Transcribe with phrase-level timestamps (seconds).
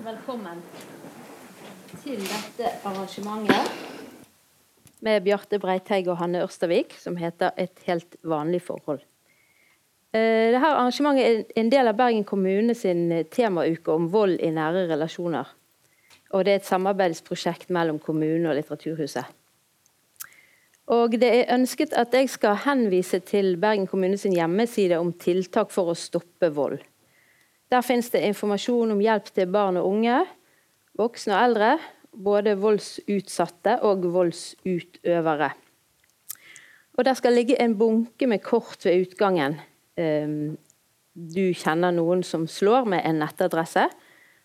[0.00, 0.62] Velkommen
[2.00, 3.72] til dette arrangementet
[5.04, 9.04] med Bjarte Breiteig og Hanne Ørstavik, som heter 'Et helt vanlig forhold'.
[10.14, 14.88] Eh, dette arrangementet er en del av Bergen kommune sin temauke om vold i nære
[14.88, 15.44] relasjoner.
[16.30, 19.24] Og det er et samarbeidsprosjekt mellom kommunen og Litteraturhuset.
[20.86, 25.70] Og det er ønsket at jeg skal henvise til Bergen kommune sin hjemmeside om tiltak
[25.70, 26.80] for å stoppe vold.
[27.70, 30.16] Der finnes det informasjon om hjelp til barn og unge,
[30.98, 31.74] voksne og eldre,
[32.10, 35.50] både voldsutsatte og voldsutøvere.
[36.98, 39.60] Og Der skal ligge en bunke med kort ved utgangen.
[39.96, 40.58] Ehm,
[41.14, 43.86] du kjenner noen som slår med en nettadresse.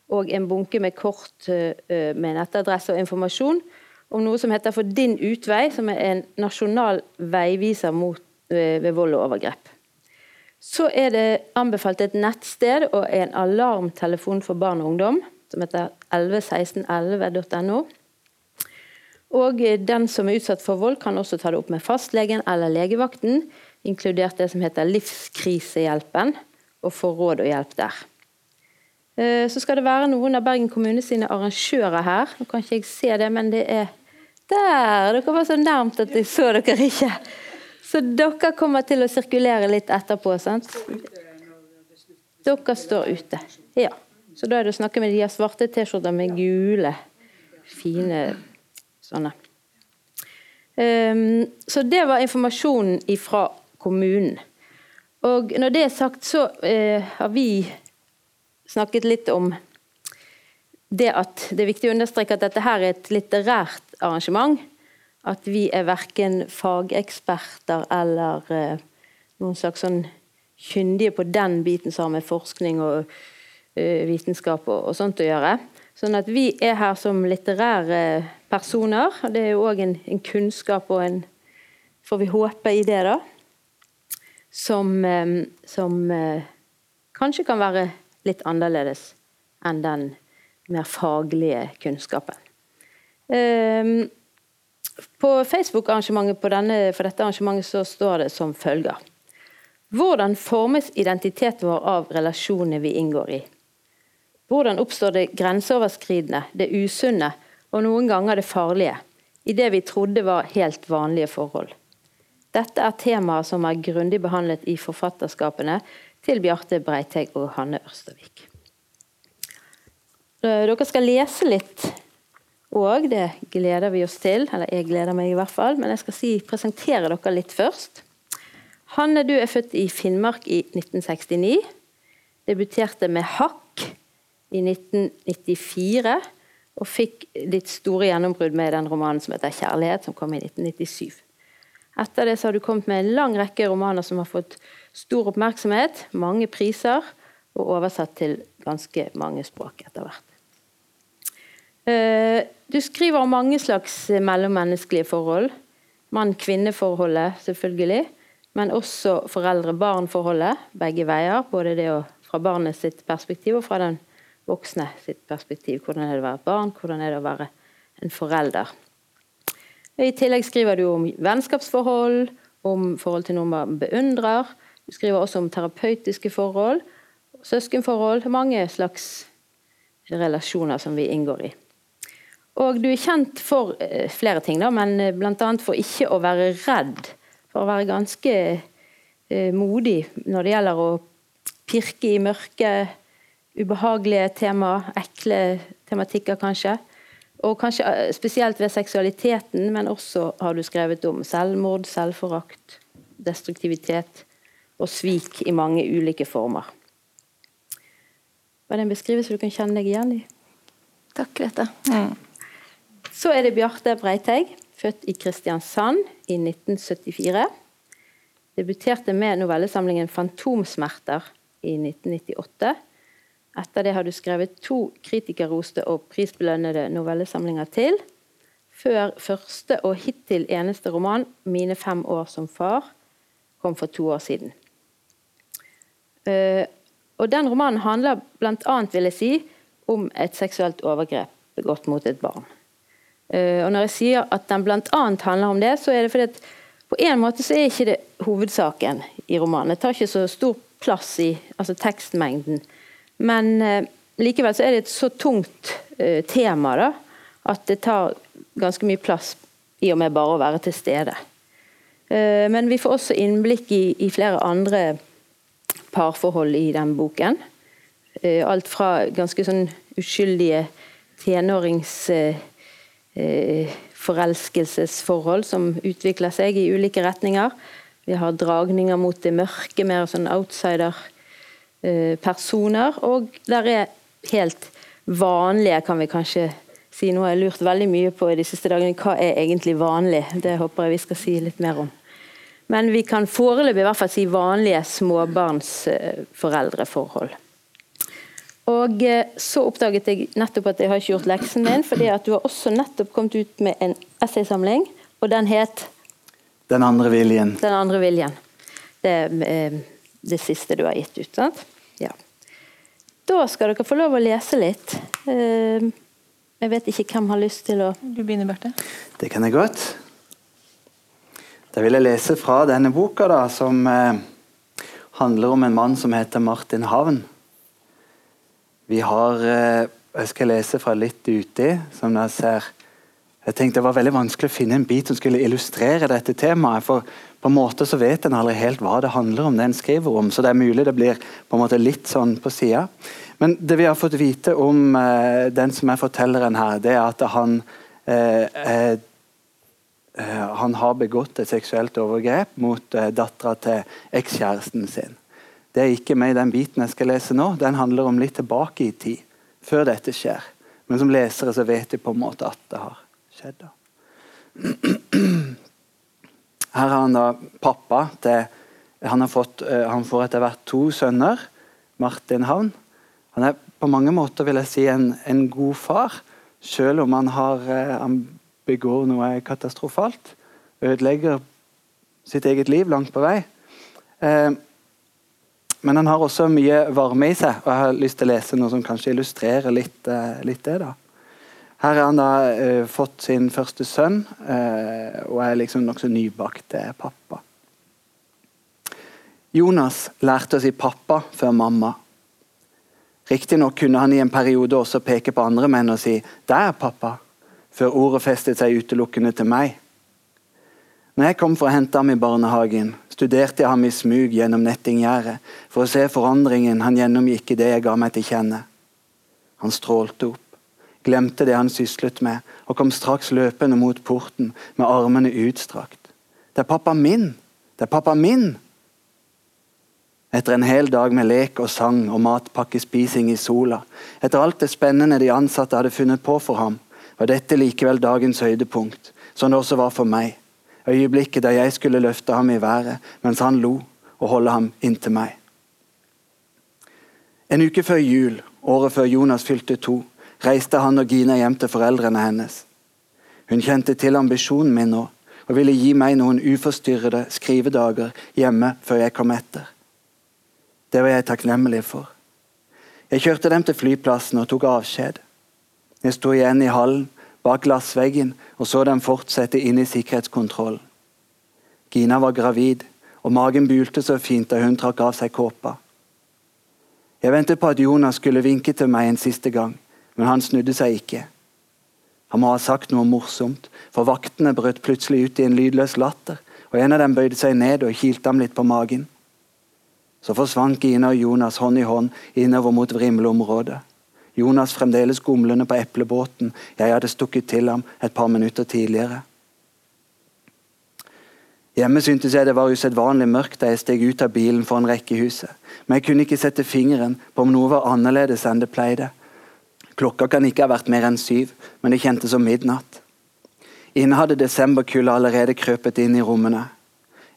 [0.10, 3.62] Og en bunke med kort eh, med nettadresse og informasjon
[4.14, 8.22] om noe som heter For din utvei, som er en nasjonal veiviser mot,
[8.52, 9.65] eh, ved vold og overgrep.
[10.66, 11.28] Så er det
[11.60, 15.22] anbefalt et nettsted og en alarmtelefon for barn og ungdom
[15.54, 17.84] som heter 111611.no.
[19.36, 22.71] Og den som er utsatt for vold, kan også ta det opp med fastlegen eller
[22.74, 23.46] legevakten,
[23.86, 26.34] inkludert det som heter Livskrisehjelpen,
[26.86, 28.02] og få råd og hjelp der.
[29.18, 32.36] Eh, så skal det være noen av Bergen kommune sine arrangører her.
[32.40, 33.90] Nå kan ikke jeg se det, men det er
[34.49, 35.18] der!
[35.18, 37.12] Dere var så nærmt at jeg så dere ikke.
[37.86, 40.38] Så dere kommer til å sirkulere litt etterpå.
[40.41, 40.68] sant?
[42.46, 43.40] Dere står ute.
[43.77, 43.94] Ja.
[44.36, 46.92] Så da er det å snakke med de har svarte T-skjorter med gule,
[47.64, 48.26] fine
[49.05, 49.32] sånne.
[50.76, 53.46] Um, så det var informasjonen fra
[53.80, 54.36] kommunen.
[55.24, 57.64] Og når det er sagt, så uh, har vi
[58.68, 59.54] snakket litt om
[60.90, 64.59] det at det er viktig å understreke at dette her er et litterært arrangement.
[65.25, 68.84] At vi er verken fageksperter eller uh,
[69.41, 70.03] noen slags sånn
[70.56, 75.28] kyndige på den biten som har med forskning og uh, vitenskap og, og, sånt å
[75.28, 75.57] gjøre.
[75.96, 78.01] Sånn at vi er her som litterære
[78.51, 79.16] personer.
[79.23, 81.24] og Det er jo òg en, en, kunnskap og en
[82.06, 83.16] Får vi håpe i det, da.
[84.53, 86.44] Som, eh, som eh,
[87.18, 87.88] kanskje kan være
[88.30, 89.16] litt annerledes
[89.66, 90.03] enn den
[90.69, 92.38] mer faglige kunnskapen.
[95.20, 98.96] På Facebook-arrangementet for dette arrangementet så står det som følger.
[99.96, 103.42] Hvordan formes identiteten vår av relasjonene vi inngår i?
[104.50, 107.32] Hvordan oppstår det grenseoverskridende, det usunne
[107.72, 108.98] og noen ganger det farlige
[109.46, 111.74] i det vi trodde var helt vanlige forhold?
[112.56, 115.80] Dette er temaer som er grundig behandlet i forfatterskapene
[116.26, 118.48] til Bjarte Breiteig og Hanne Ørstavik.
[120.46, 121.88] Eh, dere skal lese litt
[122.75, 124.47] òg, det gleder vi oss til.
[124.53, 128.03] Eller jeg gleder meg i hvert fall, men jeg skal si, presentere dere litt først.
[128.96, 131.58] Hanne, du er født i Finnmark i 1969.
[132.47, 133.85] Debuterte med Hakk
[134.56, 136.16] i 1994.
[136.75, 141.22] Og fikk ditt store gjennombrudd med den romanen som heter 'Kjærlighet', som kom i 1997.
[141.96, 144.58] Etter det har du kommet med en lang rekke romaner som har fått
[144.91, 147.03] stor oppmerksomhet, mange priser,
[147.56, 150.34] og oversatt til ganske mange språk etter hvert.
[151.85, 155.51] Eh, du skriver om mange slags mellommenneskelige forhold.
[156.16, 158.06] Mann-kvinne-forholdet, selvfølgelig.
[158.56, 161.44] Men også foreldre-barn-forholdet, begge veier.
[161.51, 161.90] Både det
[162.25, 164.00] fra barnet sitt perspektiv og fra den
[164.50, 165.84] voksne sitt perspektiv.
[165.85, 167.50] Hvordan er det å være et barn, hvordan er det å være
[168.03, 168.72] en forelder.
[169.96, 172.34] I tillegg skriver du om vennskapsforhold,
[172.67, 174.50] om forhold til noen man beundrer.
[174.85, 176.81] Du skriver også om terapeutiske forhold,
[177.46, 179.28] søskenforhold, mange slags
[180.12, 181.53] relasjoner som vi inngår i.
[182.56, 185.50] Og du er kjent for eh, flere ting, da, men eh, bl.a.
[185.60, 187.10] for ikke å være redd.
[187.52, 190.90] For å være ganske eh, modig når det gjelder å
[191.68, 192.72] pirke i mørke,
[193.56, 195.40] ubehagelige tema, ekle
[195.90, 196.78] tematikker kanskje.
[197.44, 202.80] Og kanskje spesielt ved seksualiteten, men også har du skrevet om selvmord, selvforakt,
[203.20, 204.24] destruktivitet
[204.80, 206.68] og svik i mange ulike former.
[208.68, 210.22] Var det en beskrivelse du kan kjenne deg igjen i?
[211.16, 211.68] Takk, Grete.
[211.91, 212.16] Mm.
[213.16, 217.46] Så er det Bjarte Breiteig, født i Kristiansand i 1974.
[218.59, 221.32] Debuterte med novellesamlingen 'Fantomsmerter'
[221.64, 222.76] i 1998
[223.56, 227.97] etter det har du skrevet to kritikerroste og prisbelønnede novellesamlinger til,
[228.76, 232.91] før første og hittil eneste roman, 'Mine fem år som far',
[233.62, 234.52] kom for to år siden.
[236.28, 236.66] Uh,
[237.17, 238.82] og Den romanen handler bl.a.
[238.91, 239.44] vil jeg si,
[239.88, 242.46] om et seksuelt overgrep begått mot et barn.
[243.34, 244.80] Uh, og Når jeg sier at den bl.a.
[244.92, 246.44] handler om det, så er det fordi at
[246.90, 249.74] på en måte så er ikke det hovedsaken i romanen.
[249.74, 252.62] Det tar ikke så stor plass i altså tekstmengden.
[253.18, 253.88] Men, eh,
[254.22, 256.92] likevel så er det et så tungt eh, tema da,
[257.51, 258.13] at det tar
[258.60, 259.33] ganske mye plass
[259.83, 261.16] i og med bare å være til stede.
[262.10, 264.98] Eh, men vi får også innblikk i, i flere andre
[265.95, 267.39] parforhold i den boken.
[268.24, 269.66] Uh, alt fra ganske sånn
[270.00, 270.62] uskyldige
[271.19, 271.92] tenårings
[273.15, 277.50] forelskelsesforhold som utvikler seg i ulike retninger.
[278.06, 282.94] Vi har dragninger mot det mørke, mer sånn outsider-personer.
[283.07, 283.85] Og der er
[284.31, 284.71] helt
[285.06, 286.45] vanlige, kan vi kanskje
[286.94, 287.12] si.
[287.13, 289.00] Nå har jeg lurt veldig mye på de siste dagene.
[289.00, 290.23] Hva er egentlig vanlig?
[290.44, 291.89] Det håper jeg vi skal si litt mer om.
[292.73, 297.29] Men vi kan foreløpig i hvert fall si vanlige småbarnsforeldreforhold.
[298.65, 302.25] Og eh, så oppdaget jeg nettopp at jeg har ikke gjort leksen min, fordi at
[302.25, 303.94] du har også nettopp kommet ut med en
[304.25, 304.88] essaysamling,
[305.21, 305.85] og den het
[306.69, 307.57] Den andre viljen.
[307.62, 308.33] Den andre viljen.
[309.06, 309.81] Det eh,
[310.25, 311.35] det siste du har gitt ut.
[311.35, 311.59] sant?
[312.01, 312.09] Ja.
[313.29, 314.95] Da skal dere få lov å lese litt.
[315.29, 315.85] Eh,
[316.57, 318.71] jeg vet ikke hvem har lyst til å Du begynner, Berte.
[319.21, 319.83] Det kan jeg godt.
[321.75, 323.85] Da vil jeg lese fra denne boka, da, som
[325.19, 327.21] handler om en mann som heter Martin Havn.
[328.85, 332.67] Vi har eh, Jeg skal lese fra litt uti, som dere ser.
[333.45, 336.83] Jeg tenkte Det var veldig vanskelig å finne en bit som skulle illustrere dette temaet.
[336.83, 337.03] for
[337.45, 340.15] på en måte så vet en aldri helt hva det handler om, det en skriver
[340.17, 340.31] om.
[340.31, 342.87] Så det er mulig det blir på en måte litt sånn på sida.
[343.37, 347.03] Men det vi har fått vite om eh, den som er fortelleren her, det er
[347.03, 347.59] at han
[348.07, 348.97] eh, eh,
[350.61, 353.83] han har begått et seksuelt overgrep mot eh, dattera til
[354.15, 355.17] ekskjæresten sin.
[355.75, 357.50] Det er ikke med i den biten jeg skal lese nå.
[357.60, 359.24] Den handler om litt tilbake i tid,
[359.60, 360.39] før dette skjer.
[360.88, 363.01] Men som lesere så vet vi på en måte at det har
[363.36, 363.57] skjedd.
[363.60, 363.74] da.
[366.75, 367.25] Her har han da
[367.63, 368.45] pappa til
[369.06, 371.38] Han, har fått, uh, han får etter hvert to sønner.
[372.01, 372.72] Martin Havn.
[373.36, 376.16] Han er på mange måter vil jeg si, en, en god far,
[376.63, 378.16] selv om han, har, uh, han
[378.66, 380.31] begår noe katastrofalt.
[380.81, 381.44] Ødelegger
[382.25, 383.44] sitt eget liv langt på vei.
[384.24, 384.56] Uh,
[385.85, 388.57] men han har også mye varme i seg, og jeg har lyst til å lese
[388.57, 390.79] noe som kanskje illustrerer litt, uh, litt det.
[390.81, 390.95] da.
[391.83, 396.73] Her har han da uh, fått sin første sønn, uh, og er liksom nokså nybakt
[396.97, 397.37] pappa.
[399.53, 401.93] Jonas lærte å si pappa før mamma.
[403.29, 406.17] Riktignok kunne han i en periode også peke på andre menn og si
[406.49, 407.19] 'der, pappa',
[407.69, 409.77] før ordet festet seg utelukkende til meg.
[411.15, 414.65] Når jeg kom for å hente ham i barnehagen, studerte jeg ham i smug gjennom
[414.65, 415.38] nettinggjerdet
[415.71, 418.65] for å se forandringen han gjennomgikk i det jeg ga meg til kjenne.
[419.63, 420.59] Han strålte opp,
[421.06, 426.12] glemte det han syslet med, og kom straks løpende mot porten med armene utstrakt.
[426.51, 427.31] Det er pappa min!
[427.75, 428.56] Det er pappa min!
[430.35, 433.79] Etter en hel dag med lek og sang og matpakkespising i sola,
[434.19, 436.81] etter alt det spennende de ansatte hadde funnet på for ham,
[437.15, 440.35] var dette likevel dagens høydepunkt, som det også var for meg
[440.87, 443.79] øyeblikket da jeg skulle løfte ham i været mens han lo
[444.19, 445.35] og holde ham inntil meg.
[447.49, 449.99] En uke før jul, året før Jonas fylte to,
[450.45, 452.63] reiste han og Gina hjem til foreldrene hennes.
[453.49, 455.03] Hun kjente til ambisjonen min nå,
[455.45, 459.67] og ville gi meg noen uforstyrrede skrivedager hjemme før jeg kom etter.
[460.89, 462.09] Det var jeg takknemlig for.
[463.11, 465.19] Jeg kjørte dem til flyplassen og tok avskjed.
[466.03, 467.05] Jeg sto igjen i hallen
[467.45, 470.81] bak glassveggen og så dem fortsette inn i sikkerhetskontrollen.
[471.95, 472.81] Gina var gravid,
[473.23, 475.77] og magen bulte så fint da hun trakk av seg kåpa.
[477.23, 479.77] Jeg ventet på at Jonas skulle vinke til meg en siste gang,
[480.17, 481.23] men han snudde seg ikke.
[482.33, 486.41] Han må ha sagt noe morsomt, for vaktene brøt plutselig ut i en lydløs latter,
[486.73, 489.07] og en av dem bøyde seg ned og kilte ham litt på magen.
[490.19, 493.79] Så forsvant Gina og Jonas hånd i hånd innover mot vrimleområdet.
[494.36, 499.22] Jonas fremdeles gomlende på eplebåten jeg hadde stukket til ham et par minutter tidligere.
[501.75, 505.51] Hjemme syntes jeg det var usedvanlig mørkt da jeg steg ut av bilen foran rekkehuset,
[505.86, 509.10] men jeg kunne ikke sette fingeren på om noe var annerledes enn det pleide.
[510.00, 511.51] Klokka kan ikke ha vært mer enn syv,
[511.82, 513.01] men det kjentes som midnatt.
[513.96, 516.65] Inne hadde desemberkulda allerede krøpet inn i rommene.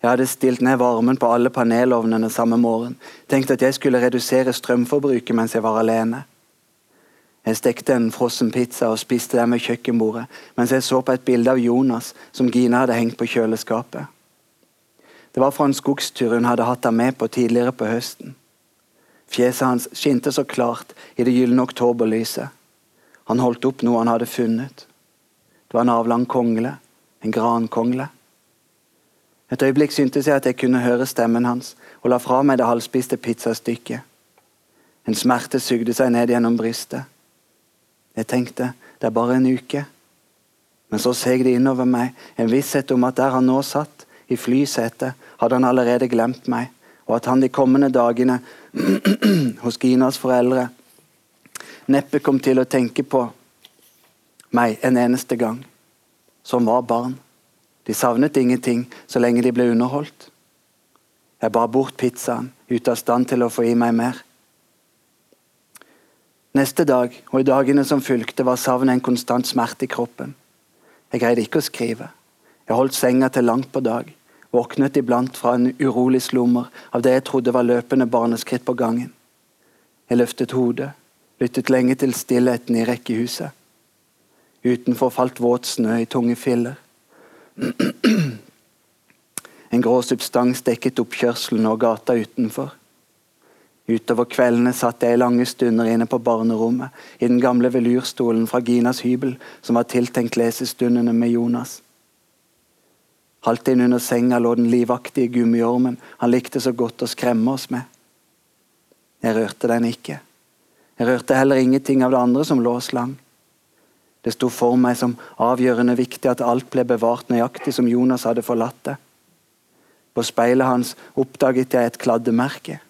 [0.02, 2.94] Jeg hadde stilt ned varmen på alle panelovnene samme morgen,
[3.26, 6.22] tenkt at jeg skulle redusere strømforbruket mens jeg var alene.
[7.46, 10.26] Jeg stekte en frossen pizza og spiste den ved kjøkkenbordet
[10.56, 14.04] mens jeg så på et bilde av Jonas som Gina hadde hengt på kjøleskapet.
[15.32, 18.34] Det var fra en skogstur hun hadde hatt ham med på tidligere på høsten.
[19.28, 22.48] Fjeset hans skinte så klart i det gylne oktoberlyset.
[23.28, 24.86] Han holdt opp noe han hadde funnet.
[25.68, 26.78] Det var en avlang kongle,
[27.20, 28.08] en grankongle.
[29.52, 32.68] Et øyeblikk syntes jeg at jeg kunne høre stemmen hans, og la fra meg det
[32.68, 34.00] halvspiste pizzastykket.
[35.08, 37.04] En smerte sugde seg ned gjennom brystet.
[38.18, 39.84] Jeg tenkte det er bare en uke.
[40.90, 44.36] Men så seg det innover meg en visshet om at der han nå satt, i
[44.36, 46.68] flysetet, hadde han allerede glemt meg,
[47.08, 48.42] og at han de kommende dagene
[49.64, 50.66] hos Ginas foreldre
[51.88, 53.22] neppe kom til å tenke på
[54.56, 55.62] meg en eneste gang,
[56.44, 57.16] som var barn.
[57.88, 60.28] De savnet ingenting så lenge de ble underholdt.
[61.40, 64.20] Jeg bar bort pizzaen, ute av stand til å få i meg mer.
[66.58, 70.32] Neste dag og i dagene som fulgte, var savnet en konstant smerte i kroppen.
[71.12, 72.08] Jeg greide ikke å skrive.
[72.66, 74.08] Jeg holdt senga til langt på dag.
[74.50, 79.12] Våknet iblant fra en urolig slummer av det jeg trodde var løpende barneskritt på gangen.
[80.08, 80.90] Jeg løftet hodet,
[81.38, 83.54] lyttet lenge til stillheten i rekkehuset.
[84.64, 86.80] Utenfor falt våt snø i tunge filler.
[89.68, 92.70] En grå substans dekket oppkjørselen og gata utenfor.
[93.88, 98.60] Utover kveldene satt jeg i lange stunder inne på barnerommet, i den gamle velurstolen fra
[98.60, 101.78] Ginas hybel, som var tiltenkt lesestundene med Jonas.
[103.48, 107.68] Halvt inn under senga lå den livaktige gummiormen han likte så godt å skremme oss
[107.72, 107.86] med.
[109.24, 110.18] Jeg rørte den ikke.
[110.98, 113.14] Jeg rørte heller ingenting av det andre som lå slang.
[114.20, 118.44] Det sto for meg som avgjørende viktig at alt ble bevart nøyaktig som Jonas hadde
[118.44, 118.96] forlatt det.
[120.12, 122.80] På speilet hans oppdaget jeg et kladdemerke.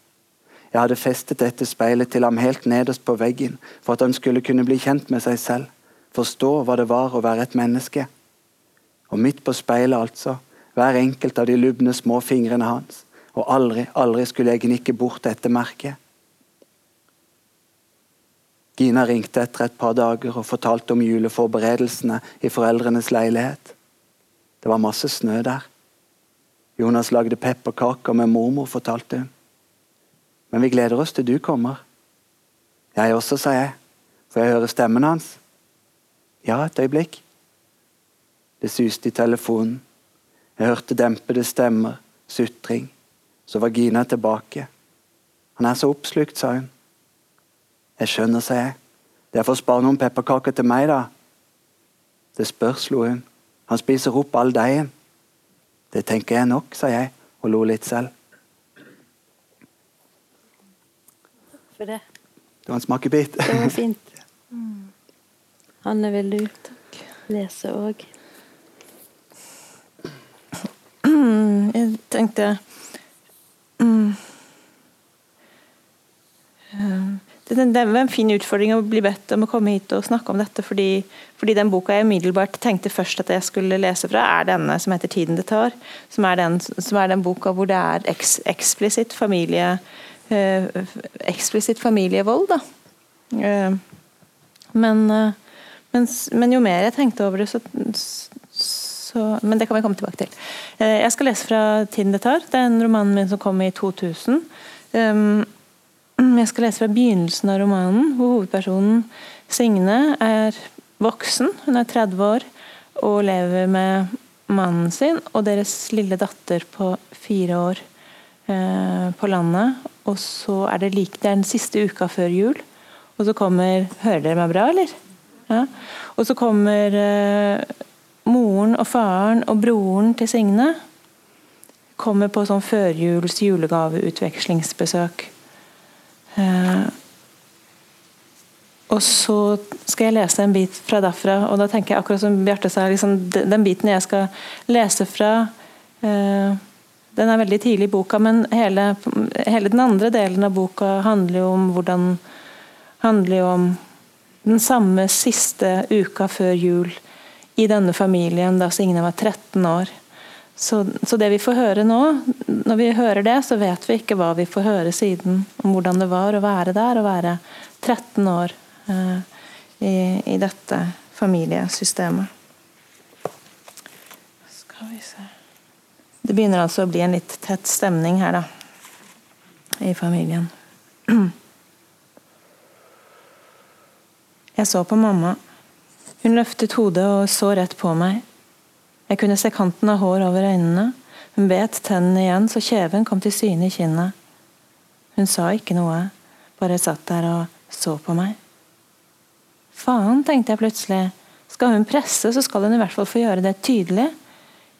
[0.72, 4.44] Jeg hadde festet dette speilet til ham helt nederst på veggen, for at han skulle
[4.44, 5.70] kunne bli kjent med seg selv,
[6.16, 8.04] forstå hva det var å være et menneske.
[9.08, 10.37] Og midt på speilet, altså,
[10.76, 13.04] hver enkelt av de lubne små fingrene hans,
[13.38, 15.96] og aldri, aldri skulle jeg gnikke bort dette merket.
[18.78, 23.72] Gina ringte etter et par dager og fortalte om juleforberedelsene i foreldrenes leilighet.
[24.62, 25.64] Det var masse snø der.
[26.78, 29.32] Jonas lagde pepperkaker med mormor, fortalte hun.
[30.50, 31.85] Men vi gleder oss til du kommer.
[32.97, 33.73] Jeg også, sa jeg.
[34.28, 35.38] for jeg hører stemmen hans?
[36.47, 37.23] Ja, et øyeblikk.
[38.62, 39.81] Det suste i telefonen.
[40.59, 41.93] Jeg hørte dempede stemmer,
[42.28, 42.93] sutring.
[43.47, 44.67] Så var Gina tilbake.
[45.55, 46.71] Han er så oppslukt, sa hun.
[48.00, 48.75] Jeg skjønner, sa jeg.
[49.33, 51.05] Det er for å spare noen pepperkaker til meg, da.
[52.37, 53.23] Det spørs, lo hun.
[53.69, 54.93] Han spiser opp all deigen.
[55.93, 57.11] Det tenker jeg nok, sa jeg
[57.43, 58.12] og lo litt selv.
[61.78, 62.00] For det.
[62.64, 63.32] Det var en smakebit.
[63.38, 63.99] Det var fint.
[64.50, 64.88] Mm.
[65.85, 66.38] Hanne, vil du
[67.28, 68.00] lese òg?
[71.75, 72.47] Jeg tenkte
[73.76, 74.14] mm,
[77.49, 80.32] det, det var en fin utfordring å bli bedt om å komme hit og snakke
[80.32, 81.02] om dette, fordi,
[81.40, 84.92] fordi den boka jeg umiddelbart tenkte først at jeg skulle lese fra, er denne som
[84.92, 85.76] heter 'Tiden det tar'.
[86.08, 89.78] Som er den, som er den boka hvor det er eks, eksplisitt familie
[90.28, 92.61] eksplisitt familievold, da.
[93.30, 93.75] Eh,
[94.73, 95.32] men, eh,
[95.90, 97.61] men, men, jo mer jeg tenkte over det, så,
[98.52, 100.35] så, Men det kan vi komme tilbake til.
[100.78, 102.44] Jeg skal lese fra 'Tiden det tar'.
[102.44, 104.42] Det er en romanen min som kom i 2000.
[104.92, 109.04] Jeg skal lese fra begynnelsen av romanen, hvor hovedpersonen
[109.49, 110.52] Signe er
[111.00, 111.49] voksen.
[111.64, 112.44] Hun er 30 år
[113.02, 114.12] og lever med
[114.47, 117.80] mannen sin og deres lille datter på fire år
[118.47, 119.88] på landet.
[120.09, 122.61] Og så er det like, den siste uka før jul.
[123.19, 124.93] Og så kommer Hører dere meg bra, eller?
[125.49, 125.65] Ja.
[126.17, 127.65] Og så kommer eh,
[128.29, 130.71] moren og faren og broren til Signe.
[131.99, 135.27] Kommer på sånn førjuls julegaveutvekslingsbesøk.
[136.38, 136.88] Eh,
[138.88, 142.38] og så skal jeg lese en bit fra derfra, og da tenker jeg akkurat som
[142.47, 144.31] Bjarte sa, liksom, den biten jeg skal
[144.73, 146.57] lese fra uh,
[147.18, 148.92] den er veldig tidlig i boka, men hele,
[149.46, 152.08] hele, den andre delen av boka handler jo om hvordan
[153.02, 153.68] handler jo om
[154.48, 156.92] den samme siste uka før jul
[157.58, 159.90] i denne familien da Signe var 13 år.
[160.58, 162.00] Så, så, det vi får høre nå,
[162.46, 165.44] når vi hører det, så vet vi ikke hva vi får høre siden.
[165.62, 167.37] Om hvordan det var å være der, å være
[167.87, 168.54] 13 år
[168.90, 169.20] eh,
[169.78, 169.94] i,
[170.34, 170.80] i dette
[171.18, 172.34] familiesystemet.
[174.50, 174.98] Skal vi
[176.28, 178.42] det begynner altså å bli en litt tett stemning her, da.
[179.80, 180.44] I familien.
[184.58, 185.37] Jeg så på mamma.
[186.20, 188.20] Hun løftet hodet og så rett på meg.
[189.08, 190.90] Jeg kunne se kanten av hår over øynene.
[191.38, 194.12] Hun bet tennene igjen så kjeven kom til syne i kinnet.
[195.16, 196.11] Hun sa ikke noe,
[196.61, 198.37] bare satt der og så på meg.
[199.73, 201.02] Faen, tenkte jeg plutselig.
[201.49, 204.11] Skal hun presse, så skal hun i hvert fall få gjøre det tydelig.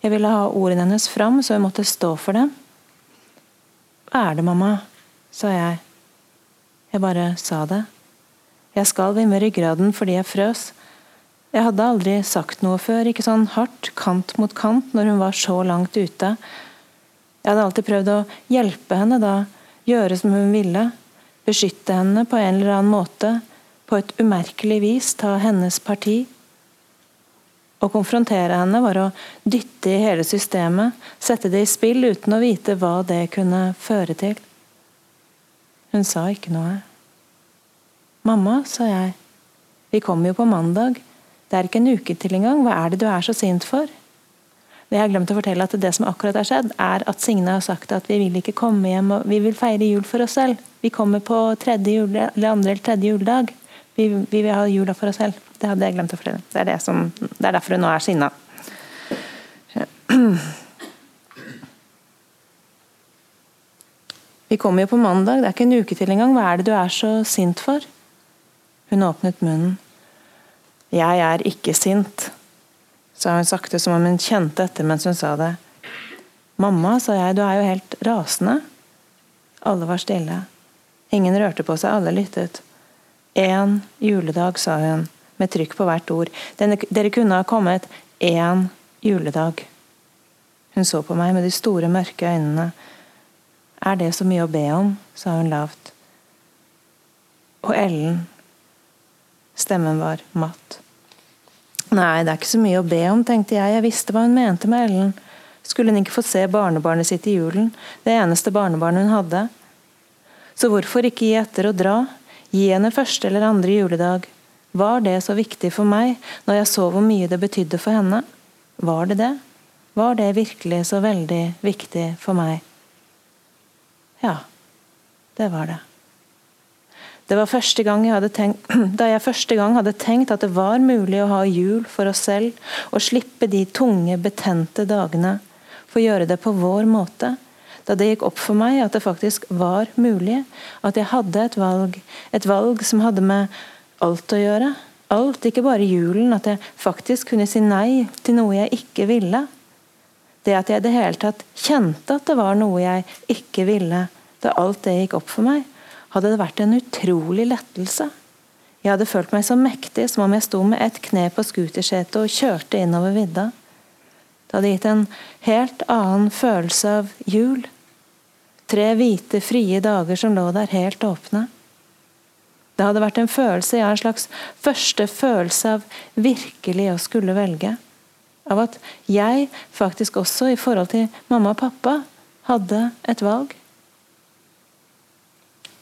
[0.03, 2.53] Jeg ville ha ordene hennes fram, så jeg måtte stå for dem.
[4.09, 4.79] Hva er det, mamma?
[5.35, 5.79] sa jeg.
[6.93, 7.83] Jeg bare sa det.
[8.75, 10.63] Jeg skalv i ryggraden fordi jeg frøs.
[11.53, 15.37] Jeg hadde aldri sagt noe før, ikke sånn hardt, kant mot kant, når hun var
[15.37, 16.35] så langt ute.
[17.43, 18.19] Jeg hadde alltid prøvd å
[18.53, 19.35] hjelpe henne da,
[19.89, 20.89] gjøre som hun ville,
[21.49, 23.39] beskytte henne på en eller annen måte,
[23.89, 26.27] på et umerkelig vis ta hennes parti.
[27.79, 29.07] Å konfrontere henne var å
[29.47, 34.17] dytte i hele systemet, sette det i spill uten å vite hva det kunne føre
[34.19, 34.35] til.
[35.95, 36.81] Hun sa ikke noe.
[38.27, 39.15] Mamma, sa jeg,
[39.95, 40.99] vi kommer jo på mandag.
[41.49, 42.65] Det er ikke en uke til engang.
[42.67, 43.87] Hva er det du er så sint for?
[44.89, 47.55] Det jeg har glemt å fortelle at det som akkurat har skjedd, er at Signe
[47.55, 50.37] har sagt at vi vil ikke komme hjem og vi vil feire jul for oss
[50.41, 50.61] selv.
[50.81, 53.53] Vi kommer på tredje jule, eller andre eller tredje juledag.
[53.99, 55.35] Vi, vi, vil ha jula for oss selv.
[55.59, 56.39] Det hadde jeg glemt å fortelle.
[56.53, 58.29] Det er, det som, det er derfor hun nå er sinna.
[64.49, 66.31] Vi kommer jo på mandag, det er ikke en uke til engang.
[66.37, 67.83] Hva er det du er så sint for?
[68.95, 69.75] Hun åpnet munnen.
[70.95, 72.31] Jeg er ikke sint,
[73.19, 75.51] sa hun sakte, som om hun kjente etter mens hun sa det.
[76.63, 78.61] Mamma, sa jeg, du er jo helt rasende.
[79.67, 80.39] Alle var stille.
[81.11, 82.63] Ingen rørte på seg, alle lyttet.
[83.39, 85.07] Én juledag, sa hun,
[85.39, 86.33] med trykk på hvert ord.
[86.59, 87.87] Dere kunne ha kommet
[88.19, 88.67] én
[89.05, 89.63] juledag.
[90.75, 92.73] Hun så på meg med de store, mørke øynene.
[93.79, 94.97] Er det så mye å be om?
[95.15, 95.93] sa hun lavt.
[97.63, 98.27] Og Ellen,
[99.59, 100.79] Stemmen var matt.
[101.91, 103.73] Nei, det er ikke så mye å be om, tenkte jeg.
[103.75, 105.09] Jeg visste hva hun mente med Ellen.
[105.67, 107.73] Skulle hun ikke få se barnebarnet sitt i julen?
[108.05, 109.41] Det eneste barnebarnet hun hadde.
[110.55, 111.97] Så hvorfor ikke gi etter og dra?
[112.55, 114.29] Gi henne første eller andre juledag.
[114.79, 118.23] Var det så viktig for meg, når jeg så hvor mye det betydde for henne?
[118.85, 119.35] Var det det?
[119.99, 122.61] Var det virkelig så veldig viktig for meg?
[124.23, 124.37] Ja,
[125.39, 125.79] det var det.
[127.29, 130.53] Det var første gang jeg hadde tenkt, da jeg første gang hadde tenkt at det
[130.57, 132.57] var mulig å ha jul for oss selv,
[132.89, 135.37] og slippe de tunge, betente dagene,
[135.89, 137.35] få gjøre det på vår måte.
[137.89, 140.43] Da det gikk opp for meg at det faktisk var mulig,
[140.85, 141.97] at jeg hadde et valg.
[142.37, 143.55] Et valg som hadde med
[144.05, 144.75] alt å gjøre.
[145.15, 146.35] Alt, ikke bare julen.
[146.37, 149.47] At jeg faktisk kunne si nei til noe jeg ikke ville.
[150.45, 154.05] Det at jeg i det hele tatt kjente at det var noe jeg ikke ville,
[154.45, 155.65] da alt det gikk opp for meg
[156.15, 158.09] hadde det vært en utrolig lettelse.
[158.85, 162.21] Jeg hadde følt meg så mektig som om jeg sto med ett kne på scootersetet
[162.21, 163.49] og kjørte innover vidda.
[164.49, 165.03] Det hadde gitt en
[165.45, 167.67] helt annen følelse av jul.
[168.69, 171.47] Tre hvite, frie dager som lå der helt åpne.
[172.77, 174.29] Det hadde vært en følelse, ja, en slags
[174.63, 177.73] første følelse av virkelig å skulle velge.
[178.49, 178.77] Av at
[179.11, 181.97] jeg faktisk også, i forhold til mamma og pappa,
[182.49, 183.57] hadde et valg.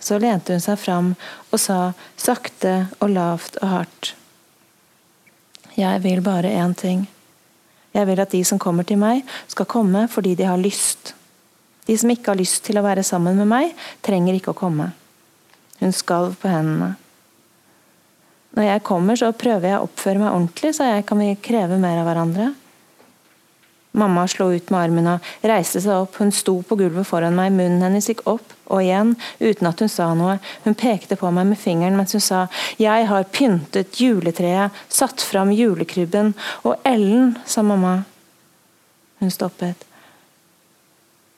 [0.01, 1.13] Så lente hun seg fram
[1.51, 1.81] og sa
[2.21, 4.15] sakte og lavt og hardt.
[5.77, 7.05] Jeg vil bare én ting.
[7.93, 11.13] Jeg vil at de som kommer til meg, skal komme fordi de har lyst.
[11.87, 14.91] De som ikke har lyst til å være sammen med meg, trenger ikke å komme.
[15.81, 16.95] Hun skalv på hendene.
[18.57, 21.77] Når jeg kommer, så prøver jeg å oppføre meg ordentlig, så jeg kan vi kreve
[21.81, 22.53] mer av hverandre.
[23.97, 26.17] Mamma slo ut med armen og reiste seg opp.
[26.21, 29.93] Hun sto på gulvet foran meg, munnen hennes gikk opp og igjen, uten at hun
[29.93, 30.37] sa noe.
[30.67, 35.51] Hun pekte på meg med fingeren mens hun sa 'Jeg har pyntet juletreet, satt fram
[35.51, 38.05] julekrybben', og Ellen, sa mamma.
[39.21, 39.85] Hun stoppet.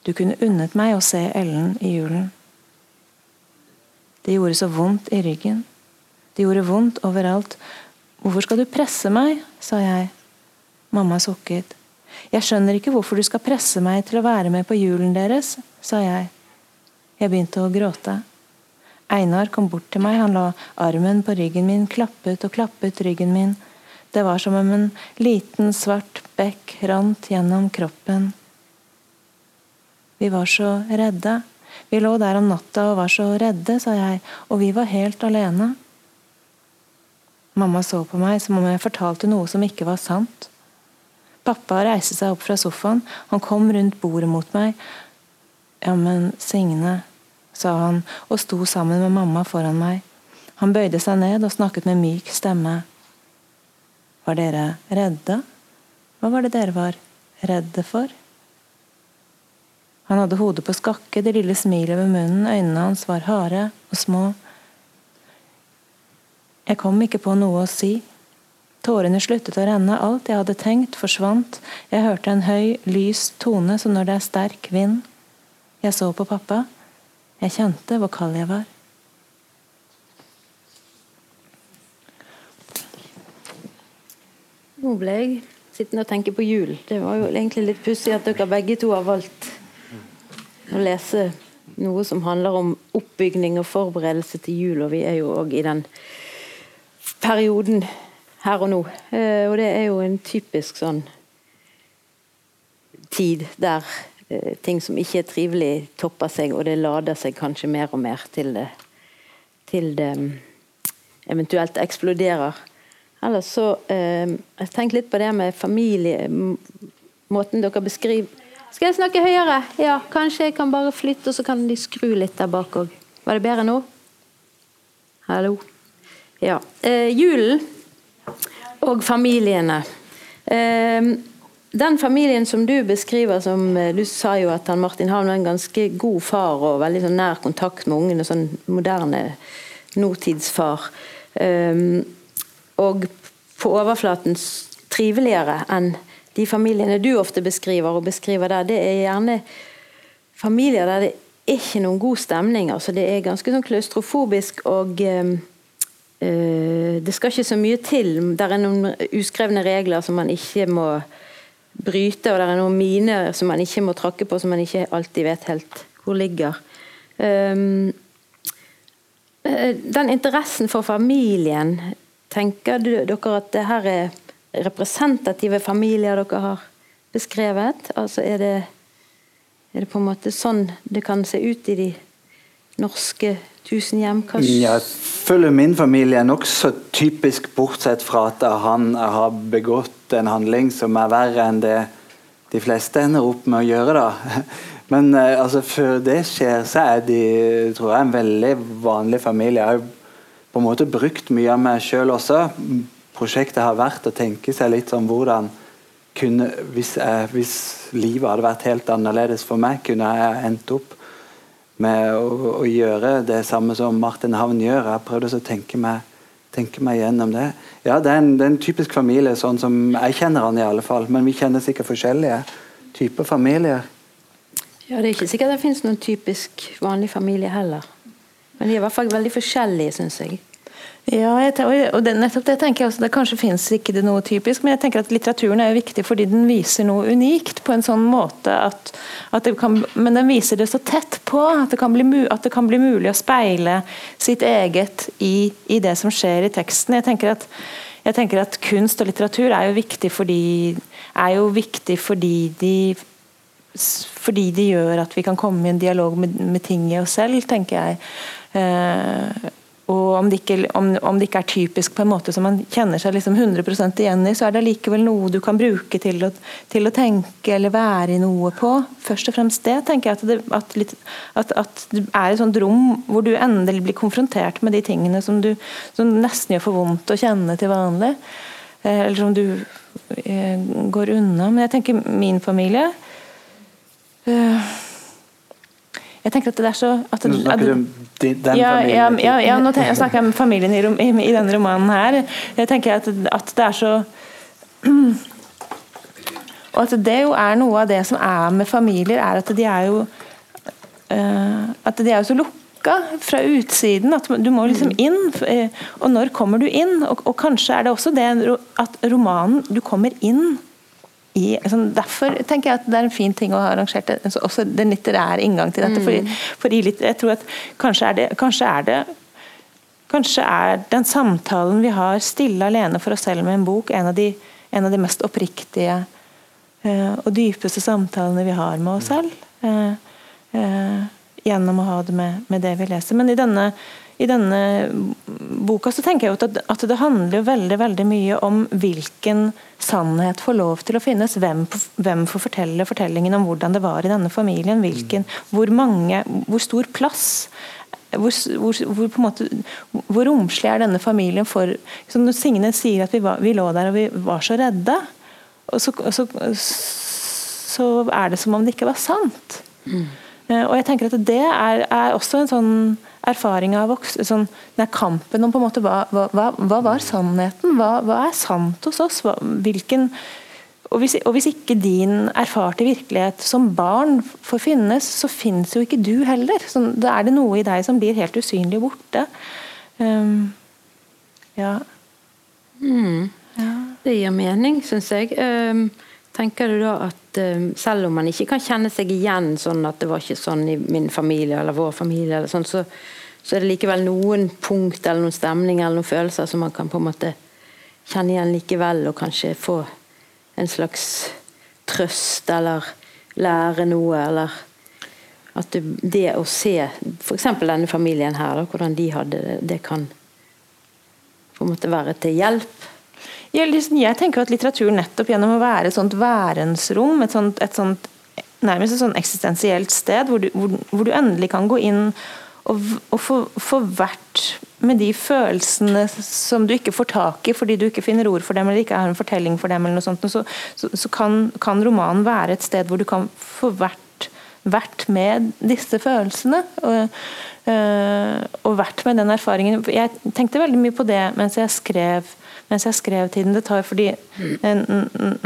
[0.09, 2.31] Du kunne unnet meg å se Ellen i julen.
[4.25, 5.59] Det gjorde så vondt i ryggen.
[6.33, 7.59] Det gjorde vondt overalt.
[8.25, 9.43] Hvorfor skal du presse meg?
[9.61, 10.07] sa jeg.
[10.97, 11.77] Mamma sukket.
[12.33, 15.59] Jeg skjønner ikke hvorfor du skal presse meg til å være med på julen deres,
[15.85, 16.31] sa jeg.
[17.21, 18.17] Jeg begynte å gråte.
[19.13, 20.47] Einar kom bort til meg, han la
[20.89, 23.57] armen på ryggen min, klappet og klappet ryggen min.
[24.17, 24.91] Det var som om en
[25.21, 28.31] liten, svart bekk rant gjennom kroppen.
[30.19, 31.41] Vi var så redde.
[31.89, 35.23] Vi lå der om natta og var så redde, sa jeg, og vi var helt
[35.25, 35.75] alene.
[37.59, 40.49] Mamma så på meg som om jeg fortalte noe som ikke var sant.
[41.47, 43.01] Pappa reiste seg opp fra sofaen.
[43.31, 44.77] Han kom rundt bordet mot meg.
[45.83, 47.01] Ja, men Signe,
[47.55, 50.03] sa han og sto sammen med mamma foran meg.
[50.59, 52.81] Han bøyde seg ned og snakket med myk stemme.
[54.27, 55.41] Var dere redde?
[56.19, 56.99] Hva var det dere var
[57.47, 58.11] redde for?
[60.09, 63.99] Han hadde hodet på skakke, det lille smilet ved munnen, øynene hans var harde og
[64.01, 64.23] små.
[66.69, 67.99] Jeg kom ikke på noe å si.
[68.85, 71.61] Tårene sluttet å renne, alt jeg hadde tenkt, forsvant,
[71.93, 75.03] jeg hørte en høy, lys tone som når det er sterk vind.
[75.85, 76.63] Jeg så på pappa,
[77.43, 78.65] jeg kjente hvor kald jeg var.
[84.79, 85.39] Nå ble jeg
[85.75, 86.77] sittende og tenke på jul.
[86.89, 89.53] Det var jo egentlig litt pussig at dere begge to har valgt
[90.73, 91.31] å lese
[91.77, 95.65] noe som handler om oppbygning og forberedelse til jul, og vi er jo òg i
[95.67, 95.85] den
[97.23, 97.85] perioden
[98.45, 98.83] her og nå.
[99.13, 101.03] Eh, og det er jo en typisk sånn
[103.15, 103.87] tid der
[104.29, 108.03] eh, ting som ikke er trivelig, topper seg, og det lader seg kanskje mer og
[108.05, 108.69] mer til det,
[109.71, 110.29] til det mm,
[111.35, 112.65] eventuelt eksploderer.
[113.25, 116.29] Ellers så eh, Jeg tenkte litt på det med familie,
[117.29, 119.63] måten dere beskriver Skal jeg snakke høyere?
[119.81, 122.91] Ja, kanskje jeg kan bare flytte, og så kan de skru litt der bak òg.
[123.25, 123.79] Var det bedre nå?
[125.29, 125.55] Hallo?
[126.45, 126.59] Ja.
[126.85, 127.63] Eh, julen
[128.85, 129.81] og familiene.
[130.45, 131.09] Eh,
[131.81, 135.41] den familien som du beskriver, som eh, du sa jo at han Martin Havn var
[135.41, 139.23] en ganske god far og veldig sånn nær kontakt med ungene, sånn moderne
[139.97, 140.91] nåtidsfar.
[141.41, 142.05] Eh,
[142.85, 143.09] og
[143.59, 144.37] på overflaten
[144.93, 145.95] triveligere enn
[146.39, 149.41] de familiene du ofte beskriver, og beskriver der, det er gjerne
[150.39, 152.71] familier der det er ikke noen god stemning.
[152.71, 155.37] altså Det er ganske sånn klaustrofobisk og uh,
[156.19, 158.13] Det skal ikke så mye til.
[158.37, 160.89] Det er noen uskrevne regler som man ikke må
[161.79, 164.89] bryte, og det er noen miner som man ikke må trakke på, som man ikke
[164.91, 166.59] alltid vet helt hvor ligger.
[167.19, 167.91] Um,
[169.45, 171.79] den interessen for familien
[172.29, 174.17] Tenker dere at det her er
[174.53, 176.67] representative familier dere har
[177.15, 177.93] beskrevet?
[177.97, 178.57] Altså er det,
[179.75, 181.89] er det på en måte sånn det kan se ut i de
[182.81, 183.37] norske
[183.69, 184.25] tusen hjem?
[184.29, 184.57] Kanskje?
[184.63, 184.85] Jeg
[185.29, 190.97] føler min familie er nokså typisk, bortsett fra at han har begått en handling som
[191.01, 191.79] er verre enn det
[192.49, 194.01] de fleste ender opp med å gjøre.
[194.01, 194.43] da.
[194.93, 197.23] Men eh, altså, før det skjer, så er de
[197.77, 198.53] tror jeg, en veldig
[198.85, 199.61] vanlig familie.
[199.61, 199.83] Jeg har
[200.49, 202.47] på en måte brukt mye av meg sjøl også.
[203.19, 205.49] Prosjektet har vært å tenke seg litt om hvordan
[206.19, 207.55] kunne, hvis, jeg, hvis,
[207.95, 210.95] livet hadde vært helt annerledes for meg, kunne jeg endt opp
[211.83, 214.81] med å, å gjøre det samme som Martin Havn gjør.
[214.81, 216.07] Jeg har prøvd å tenke meg,
[216.55, 217.51] tenke meg gjennom det.
[217.87, 220.67] Ja, det er, en, det er, en, typisk familie, sånn som jeg kjenner han i
[220.67, 221.07] alle fall.
[221.13, 222.41] Men vi kjenner sikkert forskjellige
[222.99, 223.87] typer familier.
[224.89, 227.87] Ja, Det er ikke sikkert det finnes noen typisk vanlig familie heller.
[228.59, 230.41] Men de er i hvert fall veldig forskjellige, syns jeg.
[231.09, 233.01] Ja, og det, nettopp det tenker jeg også.
[233.01, 236.05] Det kanskje finnes ikke det noe typisk, men jeg tenker at litteraturen er jo viktig
[236.05, 238.93] fordi den viser noe unikt på en sånn måte at,
[239.33, 242.53] at kan, Men den viser det så tett på at det kan bli, at det
[242.53, 243.81] kan bli mulig å speile
[244.21, 246.99] sitt eget i, i, det som skjer i teksten.
[246.99, 247.47] Jeg tenker, at,
[248.05, 250.43] jeg tenker at kunst og litteratur er jo viktig fordi,
[251.17, 252.75] er jo viktig fordi de
[253.79, 257.15] fordi de gjør at vi kan komme i en dialog med, med ting i oss
[257.17, 257.99] selv, tenker jeg.
[258.59, 259.49] Eh,
[259.89, 262.59] og om det, ikke, om, om det, ikke, er typisk på en måte som man
[262.69, 266.27] kjenner seg liksom 100 igjen i, så er det likevel noe du kan bruke til
[266.27, 266.29] å,
[266.69, 268.75] til å, tenke eller være i noe på.
[269.01, 270.19] Først og fremst det, tenker jeg.
[270.19, 270.93] At det, at, litt,
[271.41, 275.23] at, at det er et sånt rom hvor du endelig blir konfrontert med de tingene
[275.25, 275.55] som, du,
[275.97, 278.13] som nesten gjør for vondt å kjenne til vanlig.
[278.83, 279.47] Eh, eller som du
[280.21, 281.49] eh, går unna.
[281.49, 282.91] Men jeg tenker min familie
[284.29, 284.77] eh,
[286.25, 287.87] jeg tenker at det er så at, Nå snakker du om
[288.19, 289.19] den ja, familien?
[289.23, 292.21] Ja, ja, nå tenker, jeg snakker om familien i, i, i, denne romanen her.
[292.59, 293.93] Jeg tenker at, at det er så
[296.75, 299.65] Og at det jo er noe av det som er med familier, er at de
[299.67, 304.93] er jo uh, At de er jo så lukka fra utsiden at du må liksom
[305.03, 305.17] inn.
[305.43, 305.67] Eh,
[305.99, 307.03] og når kommer du inn?
[307.03, 308.29] Og, og kanskje er det også det
[308.79, 310.57] at romanen Du kommer inn
[311.39, 314.43] i, altså Derfor tenker jeg at det er en fin ting å ha arrangert altså,
[314.47, 316.03] også den litterære inngang til dette.
[316.03, 316.07] Mm.
[316.09, 317.47] Fordi, fordi litt, jeg tror at
[317.81, 319.01] kanskje er det, kanskje er det
[320.09, 324.07] Kanskje er den samtalen vi har stille alene for oss selv med en bok, en
[324.09, 324.31] av de,
[324.73, 329.35] en av de mest oppriktige uh, og dypeste samtalene vi har med oss selv.
[329.61, 329.93] Uh,
[330.57, 331.03] uh,
[331.45, 333.19] gjennom å ha det med, med, det vi leser.
[333.21, 333.69] Men i denne
[334.19, 334.61] i denne
[335.69, 340.83] boka så tenker jeg at, det handler veldig veldig mye om hvilken sannhet får lov
[340.87, 341.37] til å finnes.
[341.39, 341.63] Hvem,
[342.03, 344.83] hvem får fortelle fortellingen om hvordan det var i denne familien.
[344.83, 347.29] Hvilken, hvor, mange, hvor stor plass
[348.17, 349.47] hvor, hvor, hvor, måte,
[350.09, 351.75] hvor romslig er denne familien for
[352.09, 354.95] som Når Signe sier at vi, var, vi, lå der og vi var så redde,
[355.69, 356.25] og så, og så,
[356.57, 359.61] så, er det som om det ikke var sant.
[359.85, 360.07] Mm.
[360.49, 362.73] Eh, og jeg tenker at Det er, er også en sånn
[363.27, 364.49] erfaring av voksne sånn,
[364.95, 367.75] Kampen om på en måte hva, hva, hva var sannheten?
[367.79, 369.23] Hva, hva, er sant hos oss?
[369.25, 370.11] hvilken
[370.89, 375.83] og hvis, og hvis, ikke din erfarte virkelighet som barn får finnes, så finnes jo
[375.85, 376.65] ikke du heller.
[376.65, 379.27] Så da er det noe i deg som blir helt usynlig borte.
[380.01, 380.55] Um,
[381.59, 381.75] ja.
[382.81, 383.29] Mm.
[383.59, 383.73] ja.
[384.05, 385.37] Det gir mening, syns jeg.
[385.37, 385.91] Um,
[386.39, 390.01] tenker du da at um, selv om man ikke kan kjenne seg igjen sånn at
[390.03, 392.85] det var ikke sånn i min familie eller vår familie, eller sånn, så,
[393.43, 396.91] så er det likevel noen punkt eller noen stemninger eller noen følelser som man kan
[396.93, 397.35] på en måte
[398.09, 399.83] kjenne igjen likevel, og kanskje få
[400.59, 401.05] en slags
[401.89, 402.87] trøst eller
[403.39, 404.55] lære noe, eller
[405.59, 407.49] at det, det å se f.eks.
[407.61, 410.07] denne familien her, da, hvordan de hadde det, det kan
[411.59, 412.87] på en måte være til hjelp.
[413.55, 418.09] Jeg, tenker at litteratur nettopp gjennom å være et sånt værensrom, et sånt, et sånt
[418.65, 422.09] nærmest et sånt eksistensielt sted, hvor du, hvor, hvor du endelig kan gå inn
[422.69, 422.83] og,
[423.15, 427.89] og få, få vært med de følelsene som du ikke får tak i fordi du
[427.89, 430.27] ikke finner ord for dem eller ikke har en fortelling for dem, eller noe sånt,
[430.31, 430.45] så,
[430.79, 434.29] så, så kan, kan, romanen være et sted hvor du kan få vært,
[434.69, 436.63] vært med disse følelsene.
[436.85, 437.17] Og,
[437.73, 439.83] øh, og, vært med den erfaringen.
[439.93, 442.37] Jeg tenkte veldig mye på det mens jeg skrev,
[442.69, 444.15] mens jeg skrev 'Tiden det tar', fordi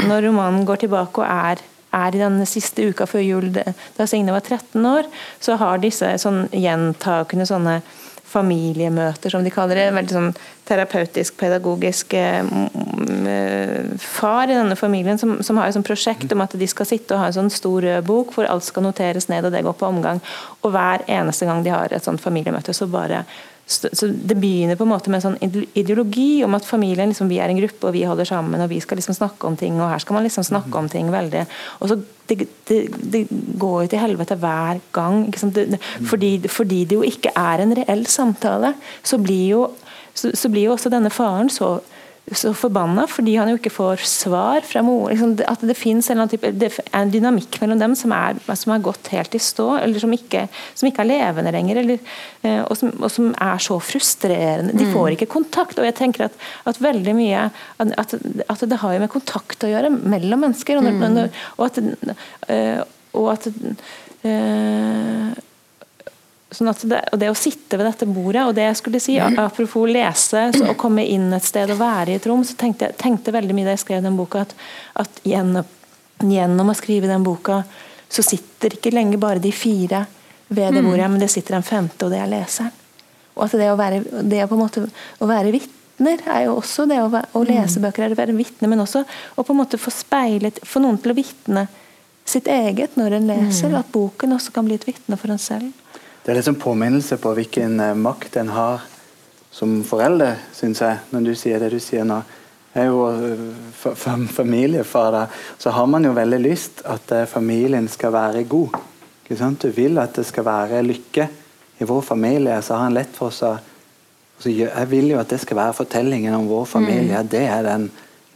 [0.07, 3.51] når romanen går tilbake og er er i denne siste uka før jul,
[3.97, 5.09] da Signe var 13 år,
[5.39, 7.81] så har disse sånn gjentakende sånne
[8.33, 9.87] familiemøter, som de kaller det.
[9.93, 10.31] Veldig sånn
[10.65, 12.41] terapeutisk, pedagogisk eh,
[14.01, 17.13] far i denne familien som, som har et sånt prosjekt om at de skal sitte
[17.13, 19.77] og ha en sånn stor rød bok hvor alt skal noteres ned, og det går
[19.77, 20.23] på omgang.
[20.63, 23.25] Og hver eneste gang de har et sånt familiemøte, så bare
[23.65, 27.39] så Det begynner på en måte med en sånn ideologi om at familien liksom, vi
[27.39, 29.79] er en gruppe og vi holder sammen og vi skal liksom snakke om ting.
[29.79, 31.45] og Her skal man liksom snakke om ting veldig.
[31.79, 33.27] og så Det, det, det
[33.59, 35.25] går jo til helvete hver gang.
[35.31, 38.73] Det, fordi, fordi, det jo ikke er en reell samtale,
[39.03, 39.67] så blir jo,
[40.13, 41.81] så, så blir jo også denne faren så
[42.31, 45.09] så forbanna fordi han jo ikke får svar fra mor.
[45.11, 49.35] Liksom, at det finnes en, en dynamikk mellom dem som er, som har gått helt
[49.35, 51.81] i stå, eller som ikke, som ikke er levende lenger.
[51.83, 52.13] Eller,
[52.47, 54.71] eh, og, som, og, som, er så frustrerende.
[54.79, 55.17] De får mm.
[55.17, 55.75] ikke kontakt.
[55.81, 57.43] Og jeg tenker at, at veldig mye
[57.83, 60.79] at, at, det har jo med kontakt å gjøre mellom mennesker.
[60.79, 61.19] Og, mm.
[61.57, 61.83] og at,
[62.47, 62.79] eh,
[63.19, 64.62] og at øh,
[66.53, 69.89] Sånn det, og det å sitte ved dette bordet, og det jeg skulle si, apropos
[69.89, 73.33] lese og komme inn et sted og være i et rom, så tenkte jeg tenkte
[73.33, 74.53] veldig mye da jeg skrev den boka, at,
[75.01, 75.67] at gjennom,
[76.21, 77.63] gjennom, å skrive den boka,
[78.13, 80.05] så sitter ikke lenger bare de fire
[80.47, 80.89] ved det mm.
[80.89, 82.81] bordet, men det sitter en femte, og det er leseren.
[83.33, 84.83] Og at det å være, det på en måte,
[85.17, 87.87] å være vitner er jo også det å, å lese mm.
[87.87, 90.99] bøker, er å være vitne, men også å på en måte få speilet, få noen
[91.01, 91.65] til å vitne
[92.29, 93.79] sitt eget når en leser, mm.
[93.81, 95.71] at boken også kan bli et vitne for en selv.
[96.23, 98.83] Det er liksom påminnelse på hvilken eh, makt en har
[99.51, 102.21] som forelder, syns jeg, når du sier det du sier nå.
[102.73, 105.25] Jeg er jo eh, familiefar, da.
[105.59, 108.77] Så har man jo veldig lyst at eh, familien skal være god.
[109.25, 109.67] Ikke sant?
[109.67, 111.27] Du vil at det skal være lykke.
[111.83, 113.59] I vår familie så har han lett for seg
[114.43, 117.19] Jeg vil jo at det skal være fortellingen om vår familie.
[117.19, 117.27] Mm.
[117.27, 117.89] Det er den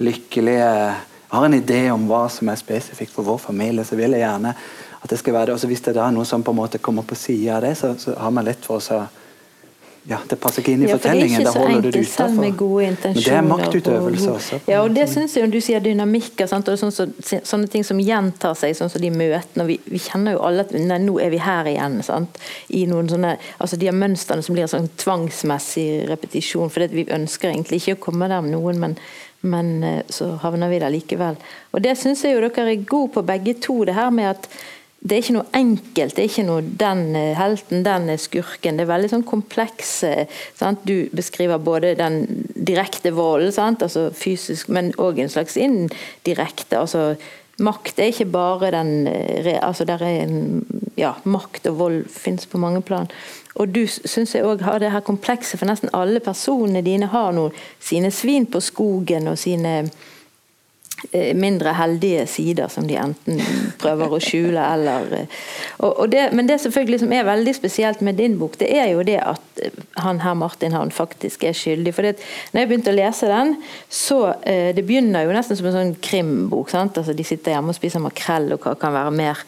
[0.03, 4.11] lykkelige Jeg har en idé om hva som er spesifikt for vår familie, så vil
[4.15, 4.53] jeg gjerne
[5.01, 5.59] at det skal være det.
[5.59, 7.93] Og Hvis det er noe som på en måte kommer på sida av det, så,
[7.99, 9.05] så, har man lett for å
[10.07, 11.43] ja, Det passer ikke inn i ja, fortellingen.
[11.43, 12.37] Da holder du det utafor.
[12.39, 14.59] Men det er maktutøvelse også.
[14.71, 16.47] Ja, og det syns jeg du sier dynamikker.
[16.47, 16.69] Sant?
[16.71, 17.09] og sånn, så,
[17.43, 19.65] Sånne ting som gjentar seg, sånn som de møtene.
[19.67, 21.99] Vi, vi, kjenner jo alle at nei, nå er vi her igjen.
[22.07, 22.39] Sant?
[22.71, 26.71] I noen sånne, altså De mønstrene som blir sånn tvangsmessig repetisjon.
[26.71, 28.99] For vi ønsker egentlig ikke å komme der med noen, men
[29.45, 31.37] men eh, så havner vi der likevel.
[31.71, 33.83] Og Det syns jeg jo dere er gode på begge to.
[33.85, 34.49] det her med at
[35.07, 36.15] det er ikke noe enkelt.
[36.15, 38.77] Det er ikke noe 'den helten, den er skurken'.
[38.77, 40.79] Det er veldig sånn komplekse sant?
[40.87, 42.25] Du beskriver både den
[42.67, 46.77] direkte volden, altså fysisk, men òg en slags indirekte.
[46.77, 47.15] altså
[47.59, 49.07] Makt er ikke bare den
[49.61, 50.65] altså der er en,
[50.97, 53.07] ja, Makt og vold finnes på mange plan.
[53.55, 57.31] Og du syns jeg òg har det her komplekse, for nesten alle personene dine har
[57.31, 60.16] noe, sine svin på skogen og sine Eh,
[61.37, 63.41] mindre heldige sider som de enten
[63.81, 65.35] prøver å skjule eller eh,
[65.77, 68.89] og, og det, Men det selvfølgelig som er veldig spesielt med din bok, det er
[68.91, 71.93] jo det at eh, han her Martin han faktisk er skyldig.
[71.93, 73.55] For når jeg begynte å lese den,
[73.89, 76.69] så Det begynner jo nesten som en sånn krimbok.
[76.73, 76.97] sant?
[76.97, 79.45] Altså De sitter hjemme og spiser makrell, og hva kan være mer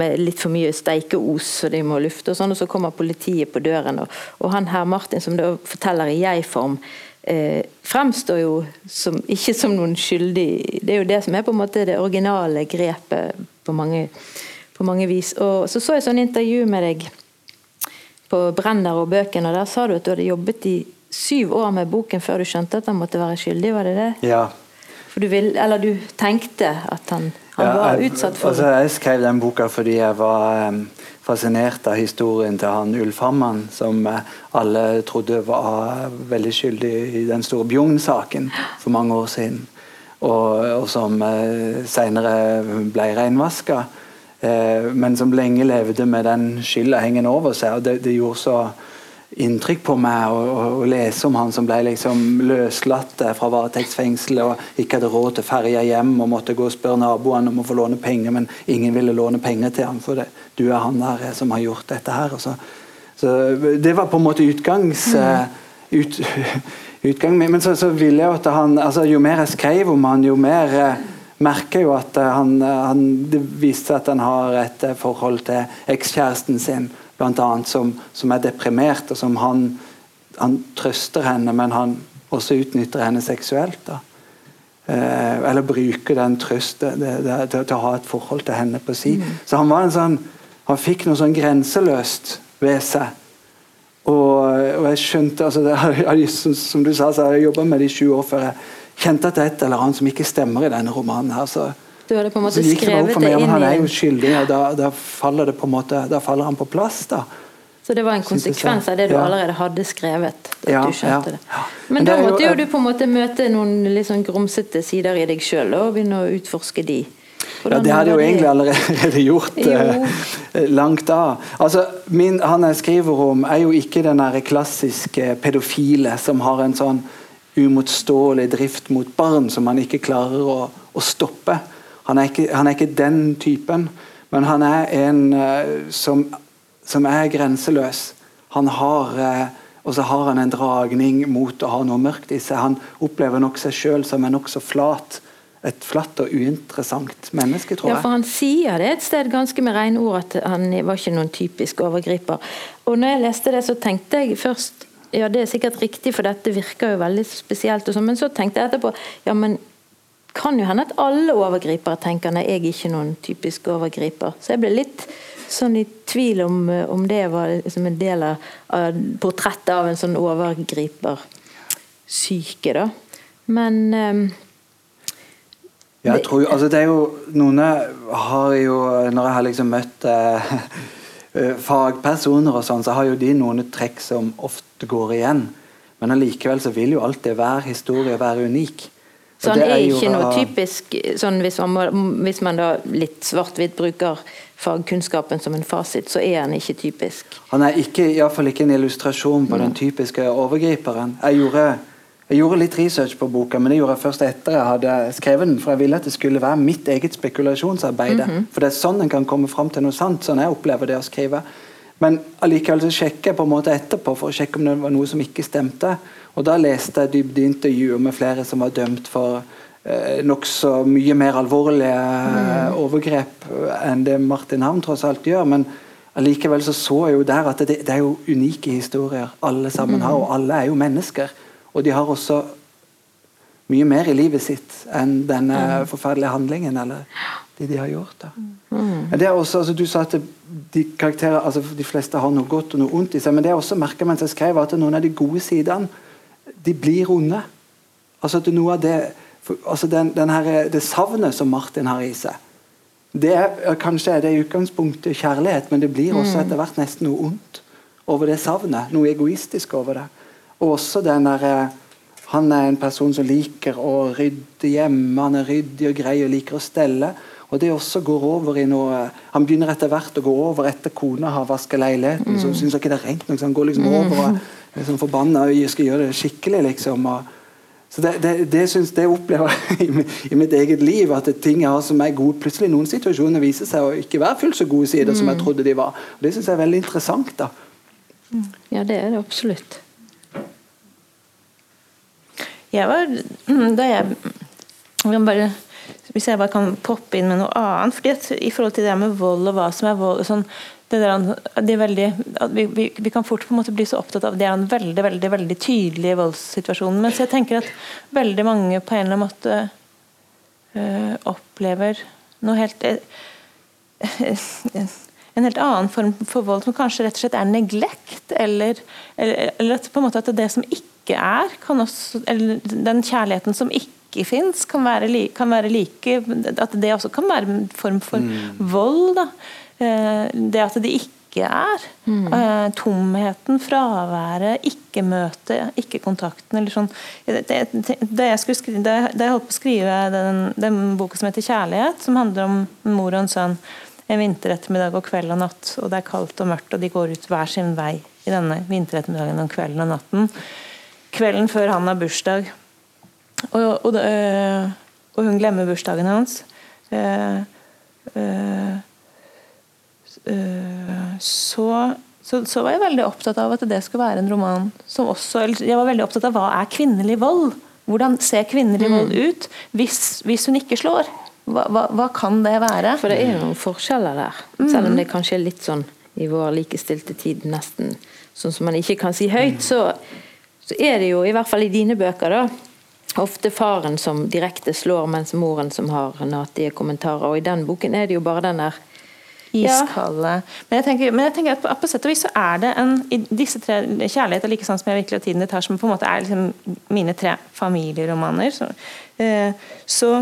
[0.00, 3.52] med litt for mye steikeos, så de må lufte og sånn, og så kommer politiet
[3.52, 4.00] på døren.
[4.02, 6.78] Og, og han her Martin, som da forteller i jeg-form,
[7.22, 8.52] eh, fremstår jo
[8.88, 10.80] som, ikke som noen skyldig.
[10.82, 14.08] Det er jo det som er på en måte det originale grepet på mange,
[14.76, 15.32] på mange vis.
[15.38, 17.06] Og Så så jeg sånn intervju med deg
[18.32, 20.76] på Brenner og bøkene, og der sa du at du hadde jobbet i
[21.12, 24.10] syv år med boken før du skjønte at han måtte være skyldig, var det det?
[24.30, 24.46] Ja.
[25.12, 27.26] For du, vil, eller du tenkte at han,
[27.58, 30.86] han Ja, var jeg- utsatt for altså, Jeg skrev den boka fordi jeg var em,
[31.22, 34.22] fascinert av historien til han Ulf Hammann, som eh,
[34.58, 38.50] alle trodde var veldig skyldig i den store Bjugn-saken
[38.82, 39.60] for mange år siden.
[40.22, 42.62] Og, og som uh, senere
[42.94, 43.80] ble reinvaska,
[44.38, 47.80] eh, men som lenge levde med den skylda hengende over seg.
[47.80, 48.58] og det, det gjorde så
[49.40, 54.98] inntrykk på meg å, lese om han som ble liksom løslatt fra varetektsfengselet og ikke
[54.98, 57.96] hadde råd til ferja hjem og måtte gå og spørre naboene om å få låne
[58.02, 60.28] penger, men ingen ville låne penger til ham for det.
[60.56, 62.36] du er han der eh, som har gjort dette her.
[62.38, 62.54] Så,
[63.16, 63.36] så
[63.80, 65.14] det var på en måte utgangs...
[65.14, 65.58] eh,
[65.92, 66.20] Ut,
[67.02, 70.22] utgang, men så, så ville jeg at han, altså Jo mer jeg skrev om han,
[70.24, 71.02] jo mer eh,
[71.42, 74.98] merker jo at eh, han, eh, han Det viste seg at han har et eh,
[74.98, 76.90] forhold til ekskjæresten sin,
[77.22, 79.66] annet, som, som er deprimert, og som han,
[80.38, 81.96] han trøster henne, men han
[82.32, 83.80] også utnytter henne seksuelt.
[83.86, 84.00] da.
[84.90, 89.16] Eh, eller bruker den trøsten til, å ha et forhold til henne på si.
[89.46, 90.22] Så han var en sånn
[90.68, 93.18] han fikk noe sånn grenseløst ved seg.
[94.08, 97.82] Og, og jeg skjønte altså det, som, som du sa, så har jeg jobba med
[97.82, 98.54] det i sju år før jeg
[99.02, 101.34] kjente at det er et eller annet som ikke stemmer i denne romanen.
[101.34, 101.70] her, så
[102.08, 104.60] Du hadde på en måte skrevet det inn men Han er jo skyldig, og da,
[104.78, 107.06] da faller det på en måte, da faller han på plass.
[107.10, 107.22] da.
[107.82, 109.24] Så det var en konsekvens av det du Ja.
[109.24, 110.50] allerede hadde skrevet?
[110.62, 111.38] At Ja, du skjønte ja, det.
[111.88, 114.82] Men, da det er måtte jo du på en måte møte noen litt sånn grumsete
[114.86, 117.00] sider i deg sjøl og begynne å utforske de.
[117.64, 121.36] Ja, Det hadde jeg jo egentlig allerede gjort eh, langt da.
[121.58, 126.62] Altså, min, Han jeg skriver om, er jo ikke den der klassiske pedofile som har
[126.62, 127.02] en sånn
[127.56, 131.58] umotståelig drift mot barn som han ikke klarer å, å stoppe.
[132.08, 133.88] Han er, ikke, han er ikke den typen,
[134.32, 136.24] men han er en eh, som,
[136.84, 138.12] som er grenseløs.
[138.56, 139.44] Han har eh,
[139.82, 142.60] og så har han en dragning mot å ha noe mørkt i seg.
[142.60, 145.18] Han opplever nok seg sjøl som en nokså flat
[145.62, 147.94] et flatt og uinteressant menneske, tror jeg.
[147.94, 151.14] Ja, for han sier det et sted ganske med rene ord at han var ikke
[151.14, 152.42] noen typisk overgriper.
[152.90, 156.24] Og når jeg leste det, så tenkte jeg først ja, det er sikkert riktig, for
[156.24, 158.94] dette virker jo veldig spesielt, og så, men så tenkte jeg etterpå
[159.26, 159.58] ja, men
[160.34, 164.32] kan jo hende at alle overgripere tenker nei, jeg er ikke noen typisk overgriper.
[164.40, 165.06] Så jeg ble litt
[165.52, 166.56] sånn i tvil om,
[166.88, 168.36] om det var liksom en del av,
[168.72, 172.86] av portrettet av en sånn overgripersyke, da.
[173.52, 174.22] Men um,
[176.02, 177.00] Ja, jeg tror, jo- altså det er jo,
[177.38, 178.76] Noen har jo
[179.12, 180.40] Når jeg har liksom møtt eh,
[181.38, 185.42] eh, fagpersoner, og sånn, så har jo de noen trekk som ofte går igjen.
[186.00, 188.76] Men allikevel så vil jo alltid hver historie være unik.
[189.42, 194.20] Så han er ikke noe typisk sånn hvis, man, hvis man da litt svart-hvitt bruker
[194.62, 197.40] fagkunnskapen som en fasit, så er han ikke typisk.
[197.50, 201.16] Han er ikke, i hvert fall ikke en illustrasjon på den typiske overgriperen.
[201.24, 201.64] Jeg gjorde,
[202.28, 205.50] jeg gjorde litt research på boka, men det gjorde jeg først etter jeg hadde skrevet
[205.50, 205.58] den.
[205.64, 208.22] For jeg ville at det skulle være mitt eget spekulasjonsarbeid.
[208.54, 210.22] For det er sånn en kan komme fram til noe sant.
[210.22, 211.42] Sånn jeg opplever det å skrive.
[212.02, 214.94] Men allikevel så sjekker jeg på en måte etterpå for å sjekke om det var
[214.94, 215.96] noe som ikke stemte.
[216.34, 219.42] Og da leste jeg dybdeintervjuer med flere som var dømt for
[219.84, 222.78] eh, nokså mye mer alvorlige mm.
[222.80, 223.48] overgrep
[223.82, 225.44] enn det Martin Havn tross alt gjør.
[225.48, 225.66] Men
[226.16, 230.00] allikevel så så jeg jo der at det, det er jo unike historier alle sammen
[230.04, 231.32] har, og alle er jo mennesker.
[231.72, 232.42] Og de har også
[233.72, 237.04] mye mer i livet sitt enn denne forferdelige handlingen eller
[237.58, 238.26] det de har gjort.
[238.72, 240.16] Men det er også, altså Du sa at
[240.72, 243.52] de karakterer, altså de fleste har noe godt og noe ondt i seg, men det
[243.52, 245.88] jeg også merka mens jeg skrev, at noen av de gode sidene
[246.64, 247.42] de blir onde.
[248.22, 248.96] Altså at noe av det
[249.66, 252.36] altså den, den her, Det savnet som Martin har i seg,
[253.12, 257.10] det er, kanskje er det i utgangspunktet kjærlighet, men det blir også etter hvert nesten
[257.10, 257.60] noe ondt
[258.08, 258.88] over det savnet.
[258.94, 260.06] Noe egoistisk over det.
[260.62, 261.68] Og også den der, eh,
[262.32, 266.30] Han er en person som liker å rydde hjemme, han er ryddig og grei og
[266.30, 267.14] liker å stelle.
[267.50, 270.90] Og det også går over i noe Han begynner etter hvert å gå over etter
[270.90, 272.40] kona har vasket leiligheten.
[272.40, 274.40] Så syns ikke det er rent nok, så han går liksom over og er
[274.76, 276.62] liksom forbanna og skal gjøre det skikkelig.
[276.70, 277.30] liksom og
[277.92, 281.60] så Det, det, det, synes, det opplever jeg i, i mitt eget liv, at ting
[281.60, 282.38] jeg har som er gode.
[282.40, 285.66] Plutselig noen situasjoner viser seg å ikke være fullt så gode sider som jeg trodde
[285.66, 285.92] de var.
[286.16, 287.34] Og Det syns jeg er veldig interessant.
[287.38, 287.50] da.
[288.72, 289.76] Ja, det er det absolutt.
[292.72, 293.10] Jeg var,
[293.76, 294.16] da jeg,
[295.04, 295.50] jeg bare,
[296.12, 299.16] Hvis jeg bare kan poppe inn med noe annet fordi I forhold til det med
[299.20, 300.44] vold og hva som er vold sånn,
[300.92, 301.22] det der,
[301.64, 302.06] det veldig,
[302.52, 304.66] vi, vi, vi kan fort på en måte bli så opptatt av det er en
[304.68, 306.98] veldig veldig, veldig tydelig voldssituasjon.
[307.00, 307.70] Mens jeg tenker at
[308.12, 309.54] veldig mange på en eller annen måte
[310.76, 312.02] øh, opplever
[312.44, 312.84] noe helt
[315.32, 318.80] en helt annen form for vold som kanskje rett og slett er neglekt, eller,
[319.16, 323.56] eller, eller at, på en måte at det som ikke er, også, eller den kjærligheten
[323.56, 324.84] som ikke fins, kan,
[325.34, 326.18] kan, være like
[326.52, 328.62] At det også kan være en form for mm.
[328.72, 329.18] vold.
[329.18, 329.26] Da.
[329.82, 331.84] Eh, det at det ikke er.
[332.04, 332.26] Mm.
[332.28, 336.58] Uh, tomheten, fraværet, ikke-møtet, ikke-kontakten.
[336.58, 336.90] eller sånn.
[337.24, 341.16] Det, det, det jeg skrive, det, det jeg holdt på å skrive den, den boka
[341.16, 343.56] som heter 'Kjærlighet', som handler om mor og en sønn
[344.12, 347.14] en vinterettermiddag og kveld og natt, og det er kaldt og mørkt, og de går
[347.14, 347.94] ut hver sin vei
[348.26, 350.28] i denne vinterettermiddagen og kvelden og natten.
[351.12, 352.50] Kvelden før han har bursdag,
[353.50, 356.40] og, og, og hun glemmer bursdagen hans.
[356.92, 357.42] Uh,
[360.24, 364.68] Eh, så, så, så, var jeg veldig opptatt av at det skulle være en roman
[364.86, 367.56] som også Jeg var veldig opptatt av hva er kvinnelig vold?
[367.90, 368.94] Hvordan ser kvinnelig mm.
[368.94, 371.10] vold ut hvis, hvis, hun ikke slår?
[371.50, 372.94] Hva, hva, hva, kan det være?
[373.00, 374.42] For det er noen forskjeller der.
[374.60, 374.68] Mm.
[374.70, 375.82] Selv om det kanskje er litt sånn
[376.22, 377.96] i vår likestilte tid nesten
[378.36, 379.90] sånn som man ikke kan si høyt, så,
[380.64, 382.70] så er det jo, i hvert fall i dine bøker, da,
[383.20, 387.28] ofte faren som direkte slår, mens moren som har natige kommentarer.
[387.28, 388.78] Og i den boken er det jo bare den der
[389.52, 390.38] Iskalde.
[390.68, 392.70] Men jeg tenker, men jeg tenker at på, på, sett og vis så er det
[392.80, 395.76] en i disse tre Kjærlighet og sånn som jeg virkelig og tiden det tar, som
[395.80, 398.70] på en måte er liksom mine tre familieromaner, så,
[399.20, 399.52] eh,
[399.84, 400.14] så,